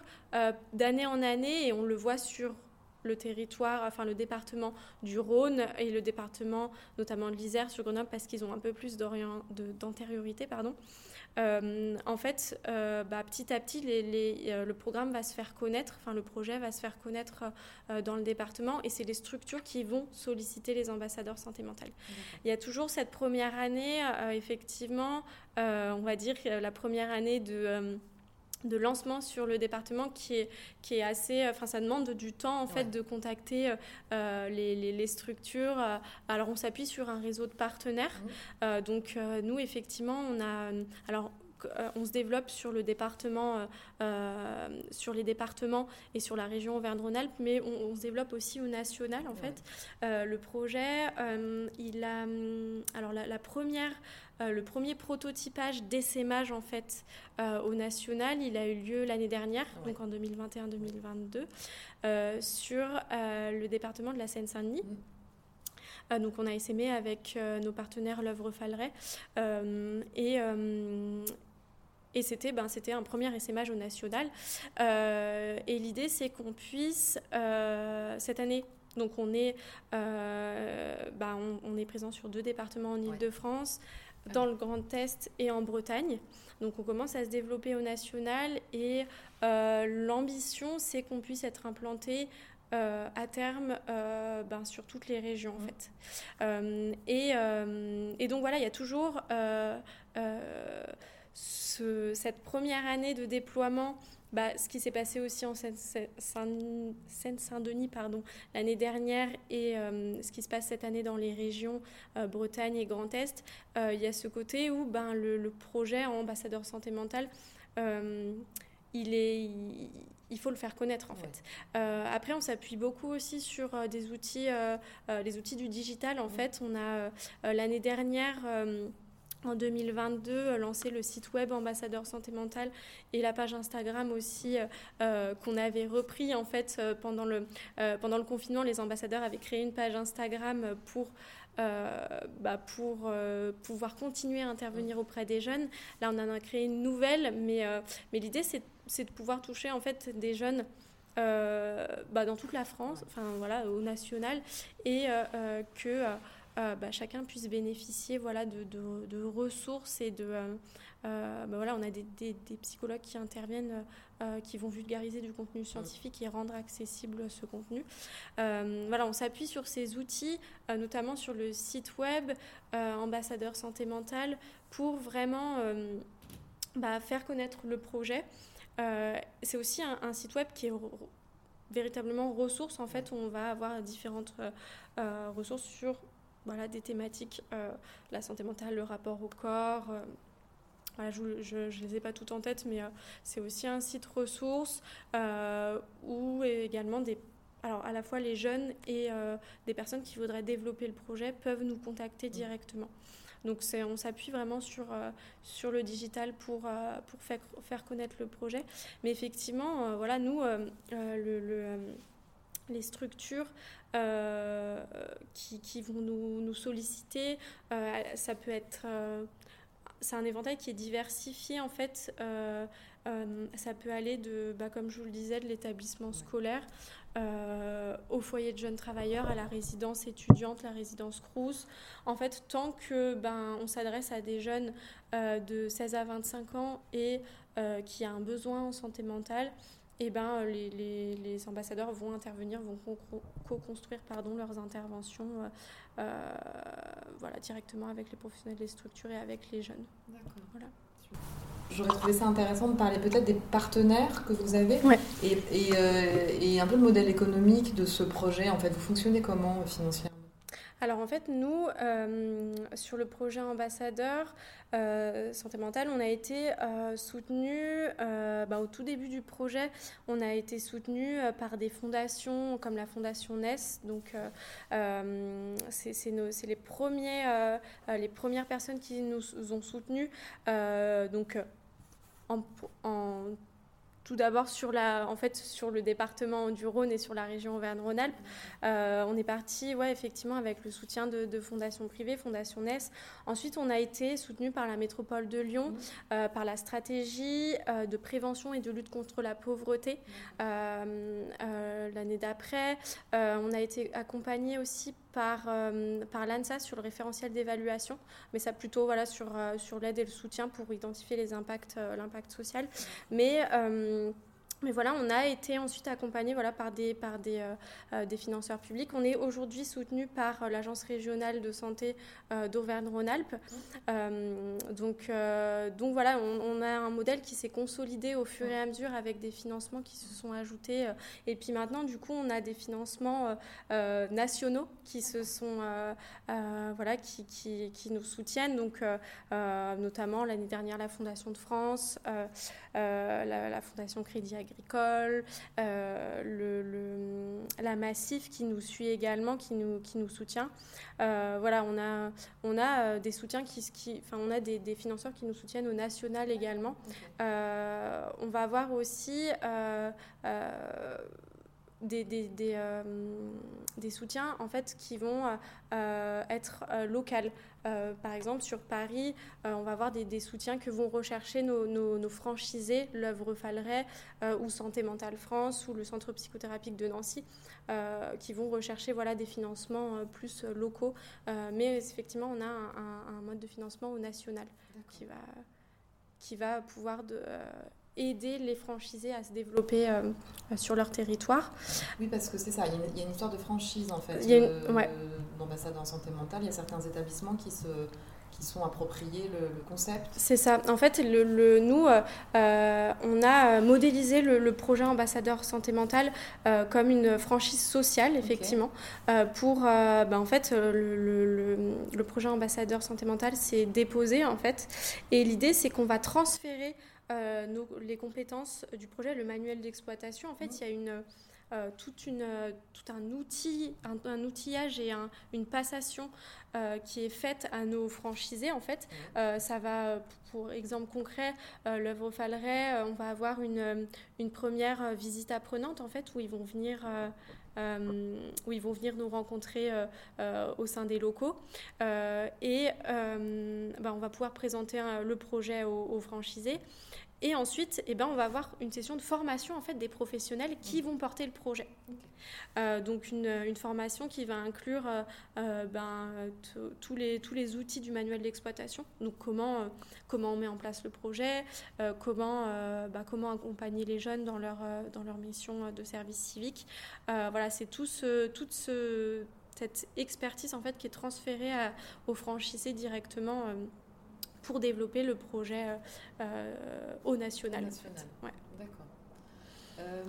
[0.74, 2.54] d'année en année, et on le voit sur
[3.04, 4.74] le territoire, enfin le département
[5.04, 8.74] du Rhône et le département notamment de l'Isère sur Grenoble parce qu'ils ont un peu
[8.74, 10.76] plus d'antériorité, pardon.
[11.38, 15.98] Euh, en fait, euh, bah, petit à petit, euh, le programme va se faire connaître,
[16.00, 17.44] enfin le projet va se faire connaître
[18.04, 21.92] dans le département et c'est les structures qui vont solliciter les ambassadeurs santé mentale.
[22.44, 25.24] Il y a toujours cette première année, effectivement,
[25.58, 28.00] on va dire la première année de
[28.66, 30.50] de lancement sur le département qui est,
[30.82, 31.48] qui est assez...
[31.48, 33.74] Enfin, ça demande du temps, en fait, de contacter
[34.12, 35.78] euh, les, les, structures.
[36.28, 38.22] Alors, on s'appuie sur un réseau de partenaires.
[38.24, 38.30] Mmh.
[38.64, 40.72] Euh, donc, euh, nous, effectivement, on a...
[41.08, 41.32] Alors,
[41.96, 43.68] on se développe sur le département,
[44.92, 49.24] sur les départements et sur la région Auvergne-Rhône-Alpes, mais on, se développe aussi au national
[49.28, 49.64] en fait.
[50.04, 51.08] le projet,
[51.80, 53.94] il a, hum, alors la première
[54.42, 57.06] euh, le premier prototypage d'essaimage en fait
[57.40, 61.46] euh, au national, il a eu lieu l'année dernière, donc en 2021-2022,
[62.04, 64.84] euh, sur le département de la Seine-Saint-Denis.
[66.10, 66.20] Mm.
[66.20, 68.92] donc on a essaimé avec nos partenaires l'œuvre Falleret
[70.16, 70.40] et
[72.18, 74.28] et c'était ben, un premier essaimage au national.
[74.80, 77.20] et l'idée, c'est qu'on puisse,
[78.20, 78.64] cette année,
[78.96, 79.56] donc on est,
[79.92, 83.80] ben, on, est présent sur deux départements en Ile-de-France,
[84.34, 86.20] dans le Grand Est et en Bretagne.
[86.62, 89.06] Donc on commence à se développer au national et
[89.44, 92.28] euh, l'ambition c'est qu'on puisse être implanté
[92.74, 95.68] euh, à terme euh, ben, sur toutes les régions en mmh.
[95.68, 96.98] fait.
[97.08, 97.34] Et,
[98.20, 99.22] et, donc voilà, il y a toujours
[101.36, 104.00] ce, cette première année de déploiement
[104.36, 108.22] bah, ce qui s'est passé aussi en Seine-Saint-Denis pardon,
[108.54, 111.82] l'année dernière et euh, ce qui se passe cette année dans les régions
[112.18, 113.46] euh, Bretagne et Grand Est,
[113.78, 117.30] euh, il y a ce côté où ben, le, projet ambassadeur santé mentale,
[118.94, 119.50] il est...
[120.32, 121.44] Il, faut le faire connaître en fait.
[121.74, 124.48] après, on s'appuie beaucoup aussi sur des outils,
[125.24, 126.20] les outils du digital.
[126.20, 127.10] En fait, on a
[127.54, 128.42] l'année dernière
[129.48, 132.72] en 2022 lancer le site web ambassadeur santé mentale
[133.14, 134.58] et la page Instagram aussi
[135.00, 137.48] qu'on avait repris en fait pendant le
[138.02, 141.08] pendant le confinement les ambassadeurs avaient créé une page Instagram pour
[141.58, 143.12] bah pour
[143.64, 145.68] pouvoir continuer à intervenir auprès des jeunes.
[146.02, 147.66] Là, on en a créé une nouvelle, mais,
[148.12, 150.66] mais l'idée, c'est de pouvoir toucher en fait des jeunes
[151.18, 154.42] euh, bah, dans toute la France, enfin voilà, au national,
[154.84, 155.64] et euh,
[156.58, 160.58] euh, bah, chacun puisse bénéficier voilà, de, de, ressources et de...
[161.04, 163.86] Bah, voilà, on a des, des, psychologues qui interviennent,
[164.44, 167.84] qui vont vulgariser du contenu scientifique et rendre accessible ce contenu.
[168.38, 172.32] voilà, on s'appuie sur ces outils, notamment sur le site web
[172.74, 174.40] Ambassadeur Santé Mentale,
[174.72, 175.60] pour vraiment
[176.76, 178.26] bah, faire connaître le projet.
[178.80, 180.74] Euh, c'est aussi un, site web qui est
[181.72, 182.80] véritablement ressource.
[182.80, 184.52] En fait, où on va avoir différentes euh,
[185.00, 185.96] euh, ressources sur
[186.46, 187.42] voilà, des thématiques,
[188.12, 189.88] la santé mentale, le rapport au corps.
[190.96, 192.82] Voilà, je ne les ai pas toutes en tête, mais
[193.24, 194.82] c'est aussi un site ressource
[196.04, 197.18] où également des
[197.64, 199.10] alors à la fois les jeunes et
[199.66, 202.90] des personnes qui voudraient développer le projet peuvent nous contacter directement.
[203.46, 205.12] Donc on s'appuie vraiment sur, euh,
[205.44, 208.64] sur le digital pour, euh, pour faire, faire, connaître le projet.
[209.04, 210.42] Mais effectivement, euh, voilà, nous,
[210.92, 211.78] le,
[212.70, 213.48] les structures
[215.34, 217.38] qui, qui, vont nous, nous solliciter,
[218.16, 218.86] ça peut être...
[220.02, 222.14] c'est un éventail qui est diversifié en fait.
[222.18, 226.64] ça peut aller de, bah, comme je vous le disais, de l'établissement scolaire
[227.18, 231.66] euh, au foyer de jeunes travailleurs, à la résidence étudiante, la résidence Crous.
[232.06, 234.74] En fait, tant que ben, on s'adresse à des jeunes
[235.14, 237.22] euh, de 16 à 25 ans et
[237.58, 239.50] euh, qui a un besoin en santé mentale,
[240.00, 242.98] eh ben, les, les, les, ambassadeurs vont intervenir, vont
[243.48, 245.50] co-construire pardon, leurs interventions
[247.20, 249.86] voilà, directement avec les professionnels des structures et avec les jeunes.
[250.10, 250.44] D'accord.
[250.52, 250.68] Voilà.
[251.72, 254.80] J'aurais trouvé ça intéressant de parler peut-être des partenaires que vous avez
[255.24, 255.38] et,
[255.76, 258.50] euh, et, un peu le modèle économique de ce projet.
[258.50, 260.15] En fait, vous fonctionnez comment euh, financièrement?
[260.86, 264.36] Alors en fait, nous, euh, sur le projet ambassadeur
[265.32, 266.52] santé mentale, on a été
[266.98, 269.72] soutenu bah, au tout début du projet.
[270.10, 273.56] On a été soutenu par des fondations comme la fondation NES.
[273.86, 274.14] Donc
[275.70, 280.10] c'est les, premiers, les premières personnes qui nous ont soutenus.
[280.46, 281.38] donc
[282.28, 282.44] en,
[284.06, 287.56] tout d'abord sur, la, en fait, sur le département du Rhône et sur la région
[287.56, 288.16] Auvergne-Rhône-Alpes.
[288.64, 292.78] Euh, on est parti ouais, effectivement avec le soutien de, fondations privées, Fondation NES.
[293.26, 295.74] Ensuite, on a été soutenu par la métropole de Lyon,
[296.14, 300.00] euh, par la stratégie euh, de prévention et de lutte contre la pauvreté
[300.40, 302.78] l'année d'après.
[303.14, 307.98] on a été accompagné aussi par, euh, par l'ANSA sur le référentiel d'évaluation,
[308.34, 311.78] mais ça plutôt voilà, sur, euh, sur l'aide et le soutien pour identifier les impacts,
[311.78, 312.68] euh, l'impact social.
[313.10, 313.40] Mais
[314.62, 317.56] mais voilà, on a été ensuite accompagné voilà, par, des, par des, euh,
[317.94, 318.90] euh, des financeurs publics.
[318.94, 321.96] On est aujourd'hui soutenu par euh, l'Agence régionale de santé
[322.52, 323.36] d'Auvergne-Rhône-Alpes.
[324.72, 325.12] donc,
[325.78, 329.20] donc voilà, on, a un modèle qui s'est consolidé au fur et à mesure avec
[329.20, 330.88] des financements qui se sont ajoutés.
[331.28, 333.38] et puis maintenant, du coup, on a des financements
[333.70, 335.60] nationaux qui, se sont,
[336.28, 338.56] voilà, qui, qui, qui, nous soutiennent.
[338.56, 338.84] Donc,
[339.32, 342.00] notamment l'année dernière, la Fondation de France,
[342.74, 345.24] la, la Fondation Crédit Agricole agricole,
[345.60, 350.50] euh, le, la Massif qui nous suit également, qui nous, qui nous soutient.
[351.02, 352.12] Euh, voilà, on a,
[352.44, 355.34] on a euh, des soutiens qui, qui enfin, on a des, des, financeurs qui nous
[355.34, 356.76] soutiennent au national également.
[357.20, 359.30] on va avoir aussi
[361.82, 362.84] des, des, des, euh,
[363.78, 365.36] des, soutiens en fait qui vont euh,
[365.74, 367.06] euh, être locaux.
[368.02, 372.90] par exemple, sur Paris, on va avoir des, soutiens que vont rechercher nos, nos, franchisés,
[372.94, 373.86] l'œuvre Falleret
[374.40, 377.24] ou Santé Mentale France ou le Centre psychothérapique de Nancy,
[378.20, 380.94] qui vont rechercher voilà, des financements plus locaux.
[381.28, 384.48] mais effectivement, on a un, un, mode de financement au national
[384.92, 385.16] qui va,
[386.20, 387.22] qui va pouvoir de,
[387.98, 390.12] aider les franchisés à se développer euh,
[390.56, 391.52] sur leur territoire.
[392.00, 394.26] Oui, parce que c'est ça, il y, a une histoire de franchise en fait,
[395.40, 396.42] d'ambassade en santé mentale.
[396.44, 397.68] Il y a certains établissements qui se
[398.38, 400.62] qui sont appropriés le, concept C'est ça.
[400.68, 402.02] En fait, le, nous, euh,
[402.36, 406.12] euh, on a modélisé le, projet ambassadeur santé mentale
[406.70, 408.72] comme une franchise sociale, effectivement,
[409.36, 414.68] pour, ben, en fait, le, projet ambassadeur santé mentale s'est déposé, en fait,
[415.12, 416.76] et l'idée, c'est qu'on va transférer
[417.12, 420.30] euh, les compétences du projet, le manuel d'exploitation.
[420.30, 421.04] En fait, il y a une,
[421.78, 422.26] toute une,
[422.74, 424.92] tout un outil, un, outillage et
[425.32, 426.10] une passation
[426.84, 428.52] qui est faite à nos franchisés.
[428.52, 431.34] En fait, ça va, pour exemple concret,
[431.66, 433.88] l'œuvre Falleret, on va avoir une,
[434.20, 437.10] une première visite apprenante en fait où ils vont venir euh,
[437.58, 439.86] où ils vont venir nous rencontrer euh,
[440.20, 441.36] euh, au sein des locaux.
[441.82, 442.68] et
[443.80, 446.60] bah, on va pouvoir présenter le projet aux franchisés.
[447.26, 450.58] Et ensuite, eh ben, on va avoir une session de formation en fait, des professionnels
[450.62, 451.68] qui vont porter le projet.
[452.60, 455.02] Euh, donc une, une, formation qui va inclure euh,
[455.38, 456.12] euh, ben,
[456.82, 458.86] tous, les, tous les outils du manuel d'exploitation.
[459.02, 459.72] Donc comment,
[460.08, 461.44] comment on met en place le projet,
[462.00, 462.46] comment,
[462.90, 464.60] ben, comment accompagner les jeunes dans leur,
[464.94, 466.68] dans leur mission de service civique.
[467.08, 469.24] voilà, c'est tout ce, toute ce,
[469.56, 471.72] cette expertise en fait, qui est transférée
[472.06, 473.46] aux franchisés directement
[474.46, 475.76] pour développer le projet euh,
[476.22, 477.66] euh, au national.
[478.24, 478.32] Ouais.
[478.58, 478.86] D'accord.
[479.80, 480.04] Euh,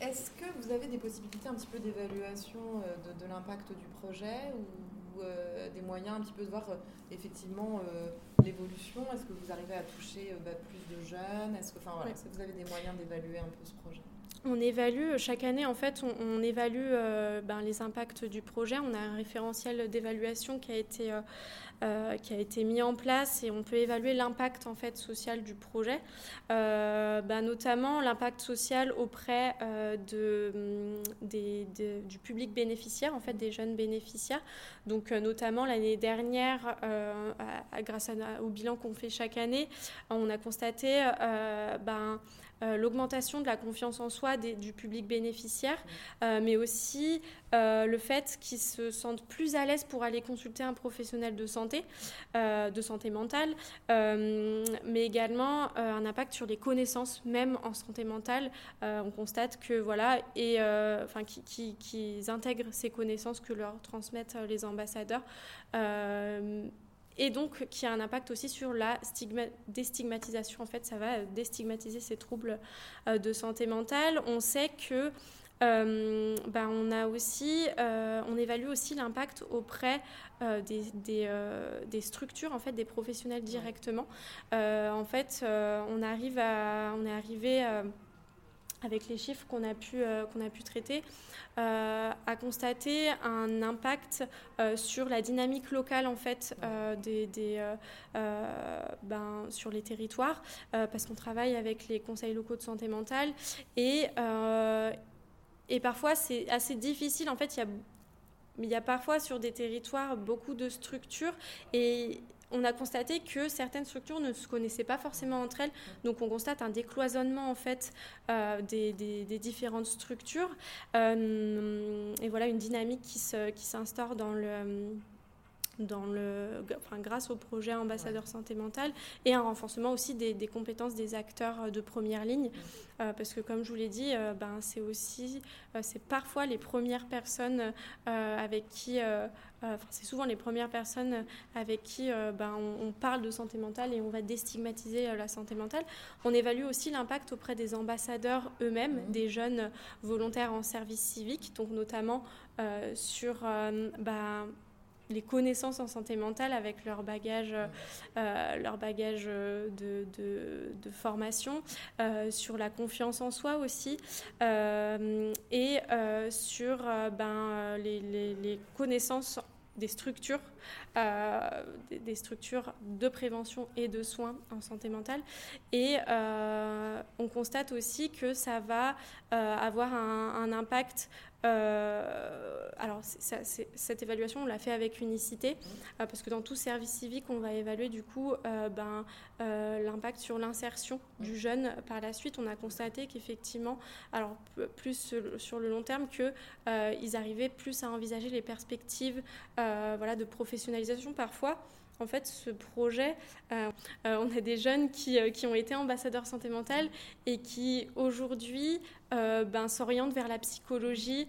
[0.00, 4.52] est-ce que vous avez des possibilités un petit peu d'évaluation de, de l'impact du projet
[4.54, 5.20] ou
[5.74, 6.64] des moyens un petit peu de voir
[7.10, 7.80] effectivement
[8.44, 9.04] l'évolution?
[9.12, 11.56] Est-ce que vous arrivez à toucher bah, plus de jeunes?
[11.58, 14.02] Est-ce que, enfin, voilà, est-ce que vous avez des moyens d'évaluer un peu ce projet?
[14.44, 18.76] On évalue, chaque année, en fait, on, évalue euh, ben, les impacts du projet.
[18.78, 21.20] On a un référentiel d'évaluation qui, a été, euh,
[21.82, 25.42] euh, qui a été mis en place et on peut évaluer l'impact en fait, social
[25.42, 26.00] du projet,
[26.48, 34.42] ben, notamment l'impact social auprès mm, du public bénéficiaire, en fait, des jeunes bénéficiaires.
[34.86, 36.76] Donc, notamment l'année dernière,
[37.82, 38.10] grâce
[38.42, 39.68] au bilan qu'on fait chaque année,
[40.10, 41.04] on a constaté
[41.84, 42.20] ben,
[42.62, 45.78] euh, l'augmentation de la confiance en soi du public bénéficiaire,
[46.24, 47.22] euh, mais aussi
[47.54, 51.46] euh, le fait qu'ils se sentent plus à l'aise pour aller consulter un professionnel de
[51.46, 51.84] santé,
[52.34, 53.54] de santé mentale,
[53.88, 58.50] mais également un impact sur les connaissances, même en santé mentale.
[58.82, 60.60] on constate que voilà, et
[61.04, 65.22] enfin, qu'ils qui, intègrent ces connaissances que leur transmettent les ambassadeurs
[67.18, 68.98] et donc qui a un impact aussi sur la
[69.66, 70.62] déstigmatisation.
[70.62, 72.58] En fait, ça va déstigmatiser ces troubles
[73.08, 74.20] euh, de santé mentale.
[74.26, 75.12] On sait que
[75.60, 80.00] euh, bah, on a aussi, euh, on évalue aussi l'impact auprès
[80.40, 80.84] des,
[81.90, 84.06] des, structures, en fait, des professionnels directement.
[84.52, 87.66] en fait, on arrive à, on est arrivé
[88.82, 91.02] avec les chiffres qu'on a pu, euh, qu'on a pu traiter,
[91.58, 94.24] euh, à constater un impact
[94.60, 96.56] euh, sur la dynamique locale en fait
[97.02, 97.28] des,
[98.14, 103.32] ben, sur les territoires parce qu'on travaille avec les conseils locaux de santé mentale.
[103.76, 104.06] Et,
[105.68, 107.28] et parfois c'est assez difficile.
[107.30, 107.66] En fait il y a
[108.66, 111.34] y a parfois sur des territoires beaucoup de structures
[111.72, 115.70] et on a constaté que certaines structures ne se connaissaient pas forcément entre elles.
[116.04, 117.92] Donc on constate un décloisonnement en fait
[118.30, 118.92] euh, des,
[119.38, 120.50] différentes structures
[120.96, 124.96] euh, et voilà une dynamique qui s'instaure dans le
[125.78, 128.92] dans le, enfin, grâce au projet ambassadeur santé mentale
[129.24, 132.50] et un renforcement aussi des, compétences des acteurs euh, de première ligne.
[133.00, 135.40] Euh, parce que comme je vous l'ai dit, euh, ben, c'est aussi,
[135.82, 137.72] c'est parfois les premières personnes
[138.06, 138.98] avec qui,
[139.62, 144.00] enfin, c'est souvent les premières personnes avec qui ben, on, parle de santé mentale et
[144.00, 145.84] on va déstigmatiser la santé mentale.
[146.24, 149.12] On évalue aussi l'impact auprès des ambassadeurs eux-mêmes, mmh.
[149.12, 149.70] des jeunes
[150.02, 152.24] volontaires en service civique, donc notamment
[152.94, 153.36] sur
[153.98, 154.48] ben,
[155.10, 157.54] les connaissances en santé mentale avec leur bagage,
[158.16, 161.62] euh, leur bagage de, de, formation,
[162.00, 163.98] euh, sur la confiance en soi aussi,
[164.42, 165.78] euh, et
[166.30, 166.78] sur
[167.12, 169.40] ben, les, connaissances
[169.76, 170.40] des structures,
[171.90, 175.20] des, structures de prévention et de soins en santé mentale.
[175.72, 178.96] Et on constate aussi que ça va
[179.30, 181.08] avoir un impact
[181.44, 185.56] euh, alors, cette évaluation, on l'a fait avec unicité,
[186.00, 189.04] euh, parce que dans tout service civique, on va évaluer du coup euh, ben,
[189.40, 192.38] l'impact sur l'insertion du jeune par la suite.
[192.38, 193.78] On a constaté qu'effectivement,
[194.12, 194.36] alors
[194.76, 199.22] plus sur le long terme, qu'ils arrivaient plus à envisager les perspectives
[199.56, 201.58] voilà, de professionnalisation parfois
[202.00, 203.16] en fait, ce projet,
[203.50, 206.88] on a des jeunes qui, qui, ont été ambassadeurs santé mentale
[207.26, 208.80] et qui aujourd'hui
[209.14, 211.28] euh, ben, s'orientent vers la psychologie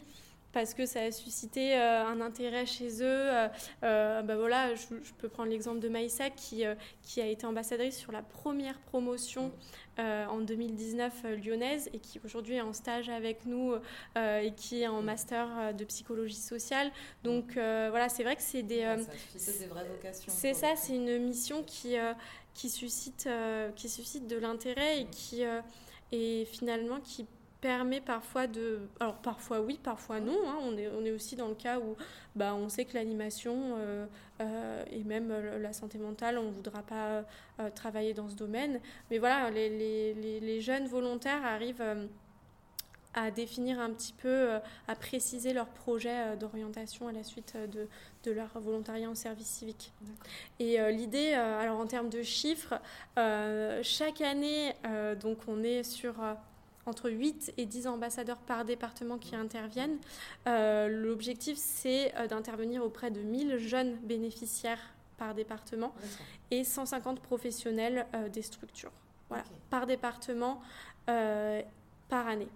[0.52, 3.30] parce que ça a suscité euh, un intérêt chez eux.
[3.84, 6.64] Euh, ben voilà, je, peux prendre l'exemple de Maïssa qui,
[7.02, 9.52] qui a été ambassadrice sur la première promotion
[9.98, 13.74] en 2019 lyonnaise et qui aujourd'hui est en stage avec nous
[14.16, 16.90] et qui est en master de psychologie sociale.
[17.26, 18.96] Donc voilà, c'est vrai que c'est des...
[19.36, 20.32] c'est des vraies vocations.
[20.34, 21.98] C'est ça, c'est une mission qui,
[22.54, 23.28] qui, suscite,
[23.76, 25.44] qui suscite de l'intérêt et qui...
[26.14, 27.28] et finalement qui
[27.62, 28.80] permet parfois de...
[29.00, 30.38] Alors parfois oui, parfois non.
[30.48, 30.58] Hein.
[30.62, 31.96] On, est, on est aussi dans le cas où
[32.36, 34.06] bah, on sait que l'animation euh,
[34.42, 37.26] euh, et même la santé mentale, on ne voudra pas
[37.60, 38.80] euh, travailler dans ce domaine.
[39.12, 41.84] Mais voilà, les, les, les jeunes volontaires arrivent
[43.16, 47.88] à définir un petit peu, à préciser leur projet d'orientation à la suite de,
[48.24, 49.92] de, leur volontariat en service civique.
[50.60, 52.76] Et l'idée, alors en termes de chiffres,
[53.82, 54.74] chaque année,
[55.20, 56.14] donc on est sur
[56.90, 59.98] entre 8 et 10 ambassadeurs par département qui interviennent.
[60.48, 64.82] Euh, l'objectif, c'est euh, d'intervenir auprès de 1000 jeunes bénéficiaires
[65.18, 65.94] par département
[66.52, 68.92] et 150 professionnels euh, des structures.
[69.30, 70.60] Voilà, par département,
[71.06, 72.48] par année.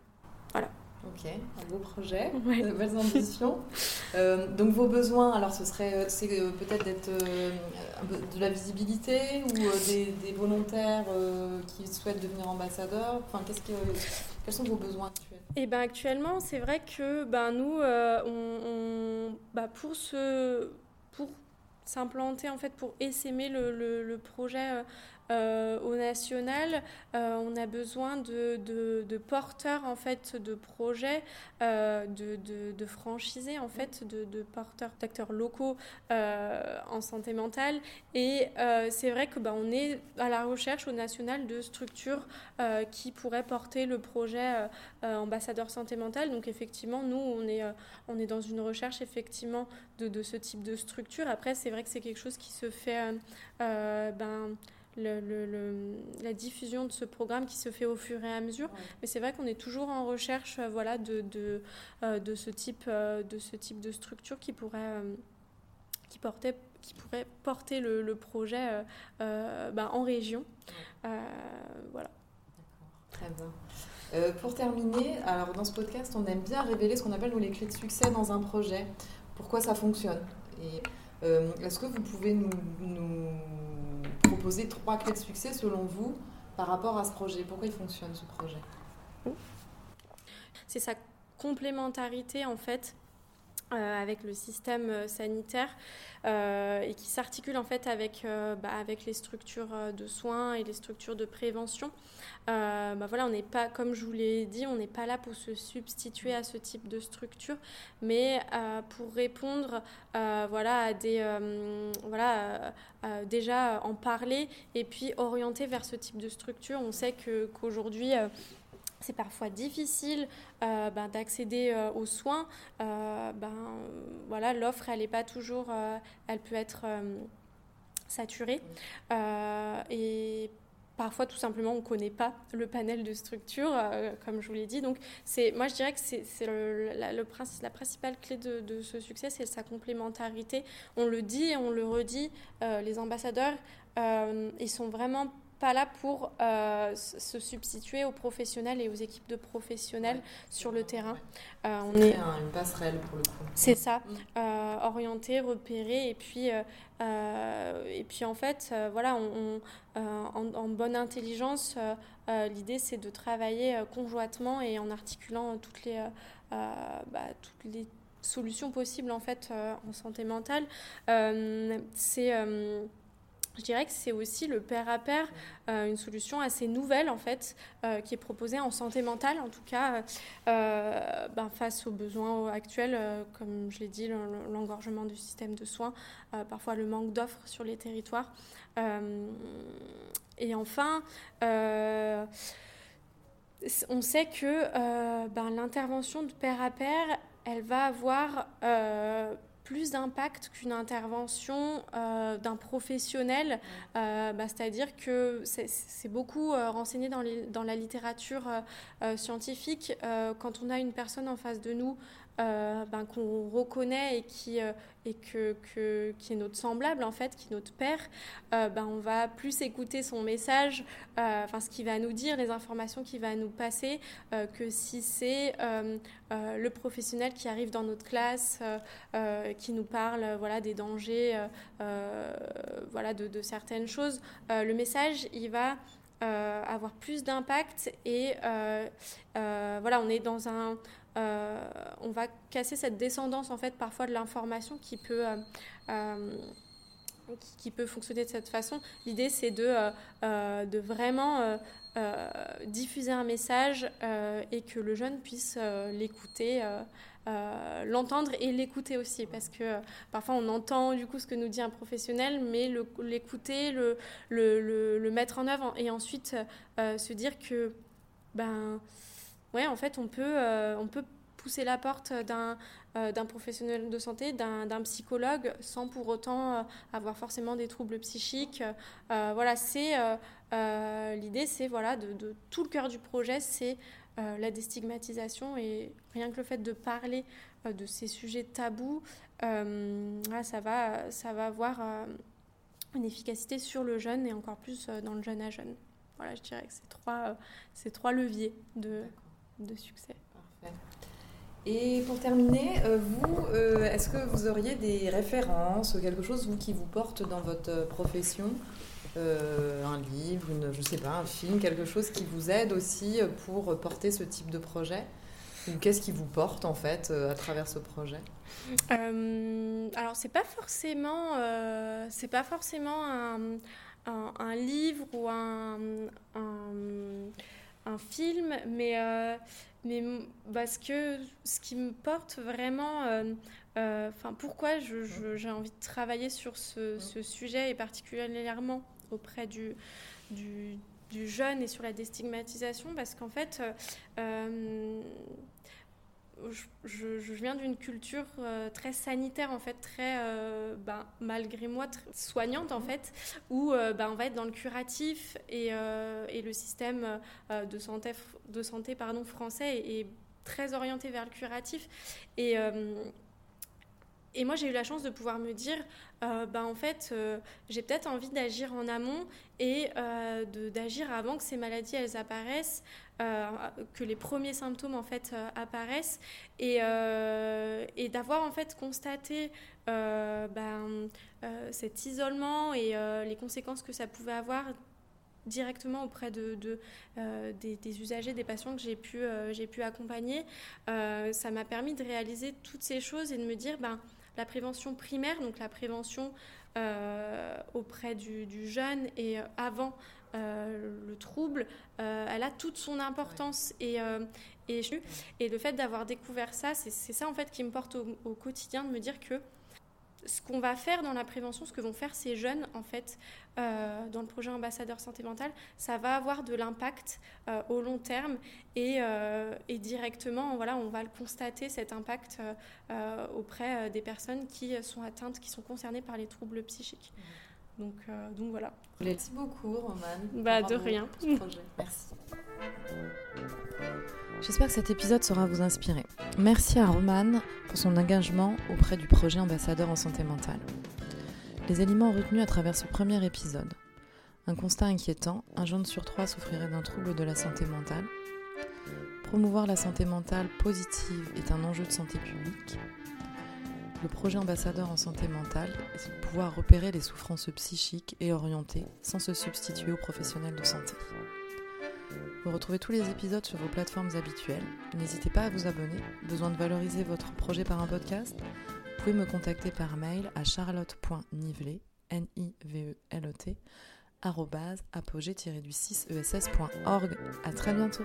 [0.52, 0.70] Voilà.
[1.06, 3.58] Ok, un beau projet, de belles ambitions.
[4.16, 9.44] Euh, donc vos besoins, alors ce serait euh, c'est euh, peut-être d'être de la visibilité
[9.44, 11.06] ou des, volontaires
[11.66, 13.22] qui souhaitent devenir ambassadeurs?
[13.26, 13.74] Enfin, qu'est-ce que,
[14.46, 15.40] quels sont vos besoins actuels?
[15.56, 20.70] Eh ben actuellement, c'est vrai que ben nous, on, bah, pour ce
[21.14, 21.30] pour
[21.84, 24.84] s'implanter en fait pour essaimer le, le, le projet
[25.34, 26.84] euh, au national,
[27.16, 31.24] euh, on a besoin de, de, porteurs en fait de projets,
[31.62, 32.38] euh, de,
[32.72, 35.76] de, franchisés en fait, de, porteurs d'acteurs locaux
[36.10, 37.80] en santé mentale.
[38.14, 38.50] Et
[38.92, 42.28] c'est vrai que bah, on est à la recherche au national de structures
[42.92, 44.68] qui pourraient porter le projet
[45.02, 46.30] ambassadeur santé mentale.
[46.30, 47.64] Donc effectivement, nous on est
[48.08, 49.68] on est dans une recherche effectivement
[49.98, 51.28] de, ce type de structure.
[51.28, 53.16] Après, c'est vrai que c'est quelque chose qui se fait
[53.60, 54.56] ben
[54.98, 58.70] le, la diffusion de ce programme qui se fait au fur et à mesure.
[59.02, 61.62] Mais c'est vrai qu'on est toujours en recherche euh, voilà, de, de,
[62.04, 65.02] euh, de, ce type, euh, de ce type de structure qui pourrait,
[66.10, 68.84] qui portait, qui pourrait porter le, projet
[69.20, 70.44] bah, en région.
[71.92, 72.10] voilà.
[73.12, 74.32] Très bien.
[74.42, 77.68] pour terminer, alors dans ce podcast, on aime bien révéler ce qu'on appelle les clés
[77.68, 78.88] de succès dans un projet.
[79.36, 80.20] Pourquoi ça fonctionne?
[80.62, 80.82] Et
[81.64, 83.30] est-ce que vous pouvez nous, nous
[84.44, 86.18] proposer trois clés de succès selon vous
[86.58, 87.44] par rapport à ce projet?
[87.44, 88.58] Pourquoi il fonctionne ce projet?
[90.68, 90.96] C'est sa
[91.38, 92.94] complémentarité en fait
[93.74, 95.70] avec le système euh, sanitaire
[96.26, 98.26] euh, et qui s'articule en fait avec,
[98.62, 101.92] bah, avec les structures de soins et les structures de prévention.
[102.48, 105.34] bah, voilà, on n'est pas, comme je vous l'ai dit, on n'est pas là pour
[105.34, 107.58] se substituer à ce type de structure,
[108.02, 108.40] mais
[108.90, 109.82] pour répondre
[110.14, 111.22] voilà, à des,
[112.08, 112.74] voilà,
[113.26, 116.80] déjà en parler et puis orienter vers ce type de structure.
[116.82, 118.14] On sait que, qu'aujourd'hui,
[119.04, 120.28] c'est parfois difficile
[120.64, 122.48] euh, ben, d'accéder euh, aux soins.
[122.82, 123.52] Euh, ben,
[124.30, 125.68] voilà, l'offre, elle n'est pas toujours,
[126.28, 126.86] elle peut être
[128.08, 128.62] saturée.
[129.90, 130.50] et
[130.96, 133.74] parfois, tout simplement, on ne connaît pas le panel de structures,
[134.24, 134.82] comme je vous l'ai dit.
[134.82, 137.26] Donc, c'est, moi, je dirais que c'est, le, la, le,
[137.62, 140.64] la, principale clé de, de ce succès, c'est sa complémentarité.
[140.96, 142.32] On le dit et on le redit,
[142.62, 143.56] les ambassadeurs,
[143.98, 145.34] ils sont vraiment
[145.64, 150.84] pas là pour euh, se substituer aux professionnels et aux équipes de professionnels sur le
[150.84, 151.16] terrain.
[151.66, 153.46] Euh, on est une passerelle pour le coup.
[153.56, 154.16] C'est ça, mm.
[154.40, 159.62] euh, orienter, repérer et puis et puis en fait voilà, on,
[159.96, 161.78] en, bonne intelligence,
[162.28, 165.98] l'idée c'est de travailler conjointement et en articulant toutes les
[166.52, 167.88] bah, toutes les
[168.22, 169.50] solutions possibles en fait
[169.88, 170.66] en santé mentale.
[171.94, 172.34] c'est
[173.56, 175.28] je dirais que c'est aussi le pair à pair,
[175.70, 179.50] euh, une solution assez nouvelle en fait, euh, qui est proposée en santé mentale, en
[179.50, 180.04] tout cas
[180.48, 182.98] euh, ben, face aux besoins actuels,
[183.38, 184.10] comme je l'ai dit,
[184.52, 185.94] l'engorgement du système de soins,
[186.50, 188.34] parfois le manque d'offres sur les territoires.
[190.38, 191.04] et enfin,
[193.90, 198.48] on sait que ben, l'intervention de pair à pair, elle va avoir
[199.64, 203.60] plus d'impact qu'une intervention euh, d'un professionnel.
[203.96, 208.44] Euh, bah, c'est-à-dire que c'est beaucoup euh, renseigné dans, les, dans, la littérature
[209.16, 209.94] scientifique.
[210.40, 211.98] quand on a une personne en face de nous
[212.40, 214.74] euh, ben, qu'on reconnaît et qui, euh,
[215.06, 218.00] et que, que, qui est notre semblable en fait, qui est notre père,
[218.56, 220.84] euh, ben, on va plus écouter son message,
[221.16, 224.00] enfin ce qu'il va nous dire, les informations qu'il va nous passer,
[224.58, 225.54] que si c'est
[226.32, 228.64] le professionnel qui arrive dans notre classe,
[229.60, 231.40] qui nous parle voilà des dangers,
[231.80, 235.78] voilà de, de, certaines choses, le message il va
[236.20, 238.34] avoir plus d'impact et
[239.36, 240.78] voilà on est dans un
[241.18, 241.64] euh,
[242.02, 245.38] on va casser cette descendance en fait parfois de l'information qui peut euh,
[245.90, 246.38] euh,
[247.58, 248.82] qui peut fonctionner de cette façon.
[249.06, 249.74] L'idée, c'est de,
[250.22, 251.58] de vraiment
[252.68, 253.90] diffuser un message
[254.52, 255.58] et que le jeune puisse
[255.94, 256.62] l'écouter.
[257.86, 259.78] l'entendre et l'écouter aussi parce que
[260.12, 263.98] parfois on entend du coup ce que nous dit un professionnel mais l'écouter le,
[264.28, 266.36] le, le, mettre en œuvre et ensuite
[266.78, 267.74] se dire que
[268.36, 268.82] ben
[269.54, 270.38] ouais en fait on peut
[270.78, 271.04] on peut
[271.44, 272.58] pousser la porte d'un
[272.96, 278.64] euh, professionnel de santé, d'un psychologue, sans pour autant euh, avoir forcément des troubles psychiques.
[279.12, 279.94] Euh, voilà, c'est
[281.18, 283.78] l'idée, c'est voilà, de, tout le cœur du projet, c'est
[284.18, 287.26] la déstigmatisation et rien que le fait de parler
[287.66, 289.02] de ces sujets tabous,
[289.42, 291.82] ça va, ça va avoir
[292.94, 295.74] une efficacité sur le jeune et encore plus dans le jeune à jeune.
[296.18, 297.36] Voilà, je dirais que c'est trois,
[297.92, 299.04] trois leviers de,
[299.66, 300.16] de succès.
[300.62, 300.76] Parfait.
[301.66, 306.58] Et pour terminer, euh, vous, euh, est-ce que vous auriez des références, quelque chose vous,
[306.58, 308.52] qui vous porte dans votre profession?
[309.16, 313.22] Euh, Un livre, une, je sais pas, un film, quelque chose qui vous aide aussi
[313.46, 315.06] pour porter ce type de projet?
[315.80, 318.20] Qu'est-ce qui vous porte en fait à travers ce projet?
[318.90, 321.38] Alors c'est pas forcément,
[322.10, 323.40] c'est pas forcément un,
[324.06, 325.78] un, livre ou un,
[326.36, 326.74] un
[327.98, 328.98] film, mais
[329.86, 330.02] mais
[330.54, 333.34] parce que ce qui me porte vraiment, euh,
[333.78, 338.82] euh, enfin pourquoi j'ai envie de travailler sur ce, sujet et particulièrement
[339.12, 339.76] auprès du,
[340.32, 340.80] du,
[341.28, 343.62] jeune et sur la déstigmatisation, parce qu'en fait,
[346.84, 352.72] je, viens d'une culture euh, très sanitaire, en fait, très, euh, ben, malgré moi, soignante,
[352.72, 353.14] en fait,
[353.50, 357.20] où euh, ben, on va être dans le curatif et, et le système
[357.50, 358.12] de santé,
[358.50, 360.08] de santé pardon, français est, est,
[360.44, 361.88] très orienté vers le curatif.
[362.38, 362.58] Et,
[364.36, 365.78] et moi, j'ai eu la chance de pouvoir me dire,
[366.24, 367.38] euh, bah, en fait, euh,
[367.70, 369.28] j'ai peut-être envie d'agir en amont
[369.60, 372.84] et euh, d'agir avant que ces maladies elles apparaissent,
[373.94, 376.20] que les premiers symptômes en fait apparaissent
[376.60, 379.52] et, et d'avoir en fait constaté
[379.86, 381.08] ben,
[381.72, 382.94] cet isolement et
[383.26, 384.66] les conséquences que ça pouvait avoir
[385.46, 386.80] directement auprès de, de
[387.62, 389.22] des, usagers, des patients que j'ai pu,
[389.72, 390.44] pu accompagner.
[390.88, 394.02] ça m'a permis de réaliser toutes ces choses et de me dire, ben,
[394.38, 396.34] la prévention primaire, donc la prévention
[396.78, 399.96] euh, auprès du, jeune et euh, avant
[400.34, 401.68] euh, le trouble,
[402.00, 403.98] elle a toute son importance et,
[404.68, 404.82] et,
[405.40, 408.84] et le fait d'avoir découvert ça, c'est ça en fait qui me porte au quotidien
[408.84, 409.40] de me dire que
[410.26, 413.18] ce qu'on va faire dans la prévention, ce que vont faire ces jeunes, en fait,
[413.58, 417.98] euh, dans le projet Ambassadeur Santé Mentale, ça va avoir de l'impact euh, au long
[417.98, 418.38] terme
[418.76, 422.42] et, euh, et, directement, voilà, on va le constater, cet impact
[423.36, 427.14] auprès des personnes qui sont atteintes, qui sont concernées par les troubles psychiques.
[427.80, 427.96] Donc,
[428.38, 428.72] donc voilà.
[429.00, 430.30] Merci beaucoup, Romane.
[430.34, 431.08] Bah, de rien.
[431.78, 432.14] Merci.
[434.46, 436.06] J'espère que cet épisode saura vous inspirer.
[436.38, 440.60] Merci à Romane pour son engagement auprès du projet Ambassadeur en santé mentale.
[441.70, 443.74] Les éléments retenus à travers ce premier épisode.
[444.48, 448.04] Un constat inquiétant, un jeune sur trois souffrirait d'un trouble de la santé mentale.
[449.24, 452.78] Promouvoir la santé mentale positive est un enjeu de santé publique.
[454.02, 458.84] Le projet ambassadeur en santé mentale est de pouvoir repérer les souffrances psychiques et orienter
[459.04, 460.96] sans se substituer aux professionnels de santé.
[462.44, 464.66] Vous retrouvez tous les épisodes sur vos plateformes habituelles.
[464.98, 466.04] N'hésitez pas à vous abonner.
[466.28, 468.38] Besoin de valoriser votre projet par un podcast?
[468.42, 471.80] Vous pouvez me contacter par mail à charlotte.nivelet,
[472.10, 473.56] n i v e l o t
[474.92, 477.18] apogée-du6ess.org.
[477.46, 478.04] À très bientôt.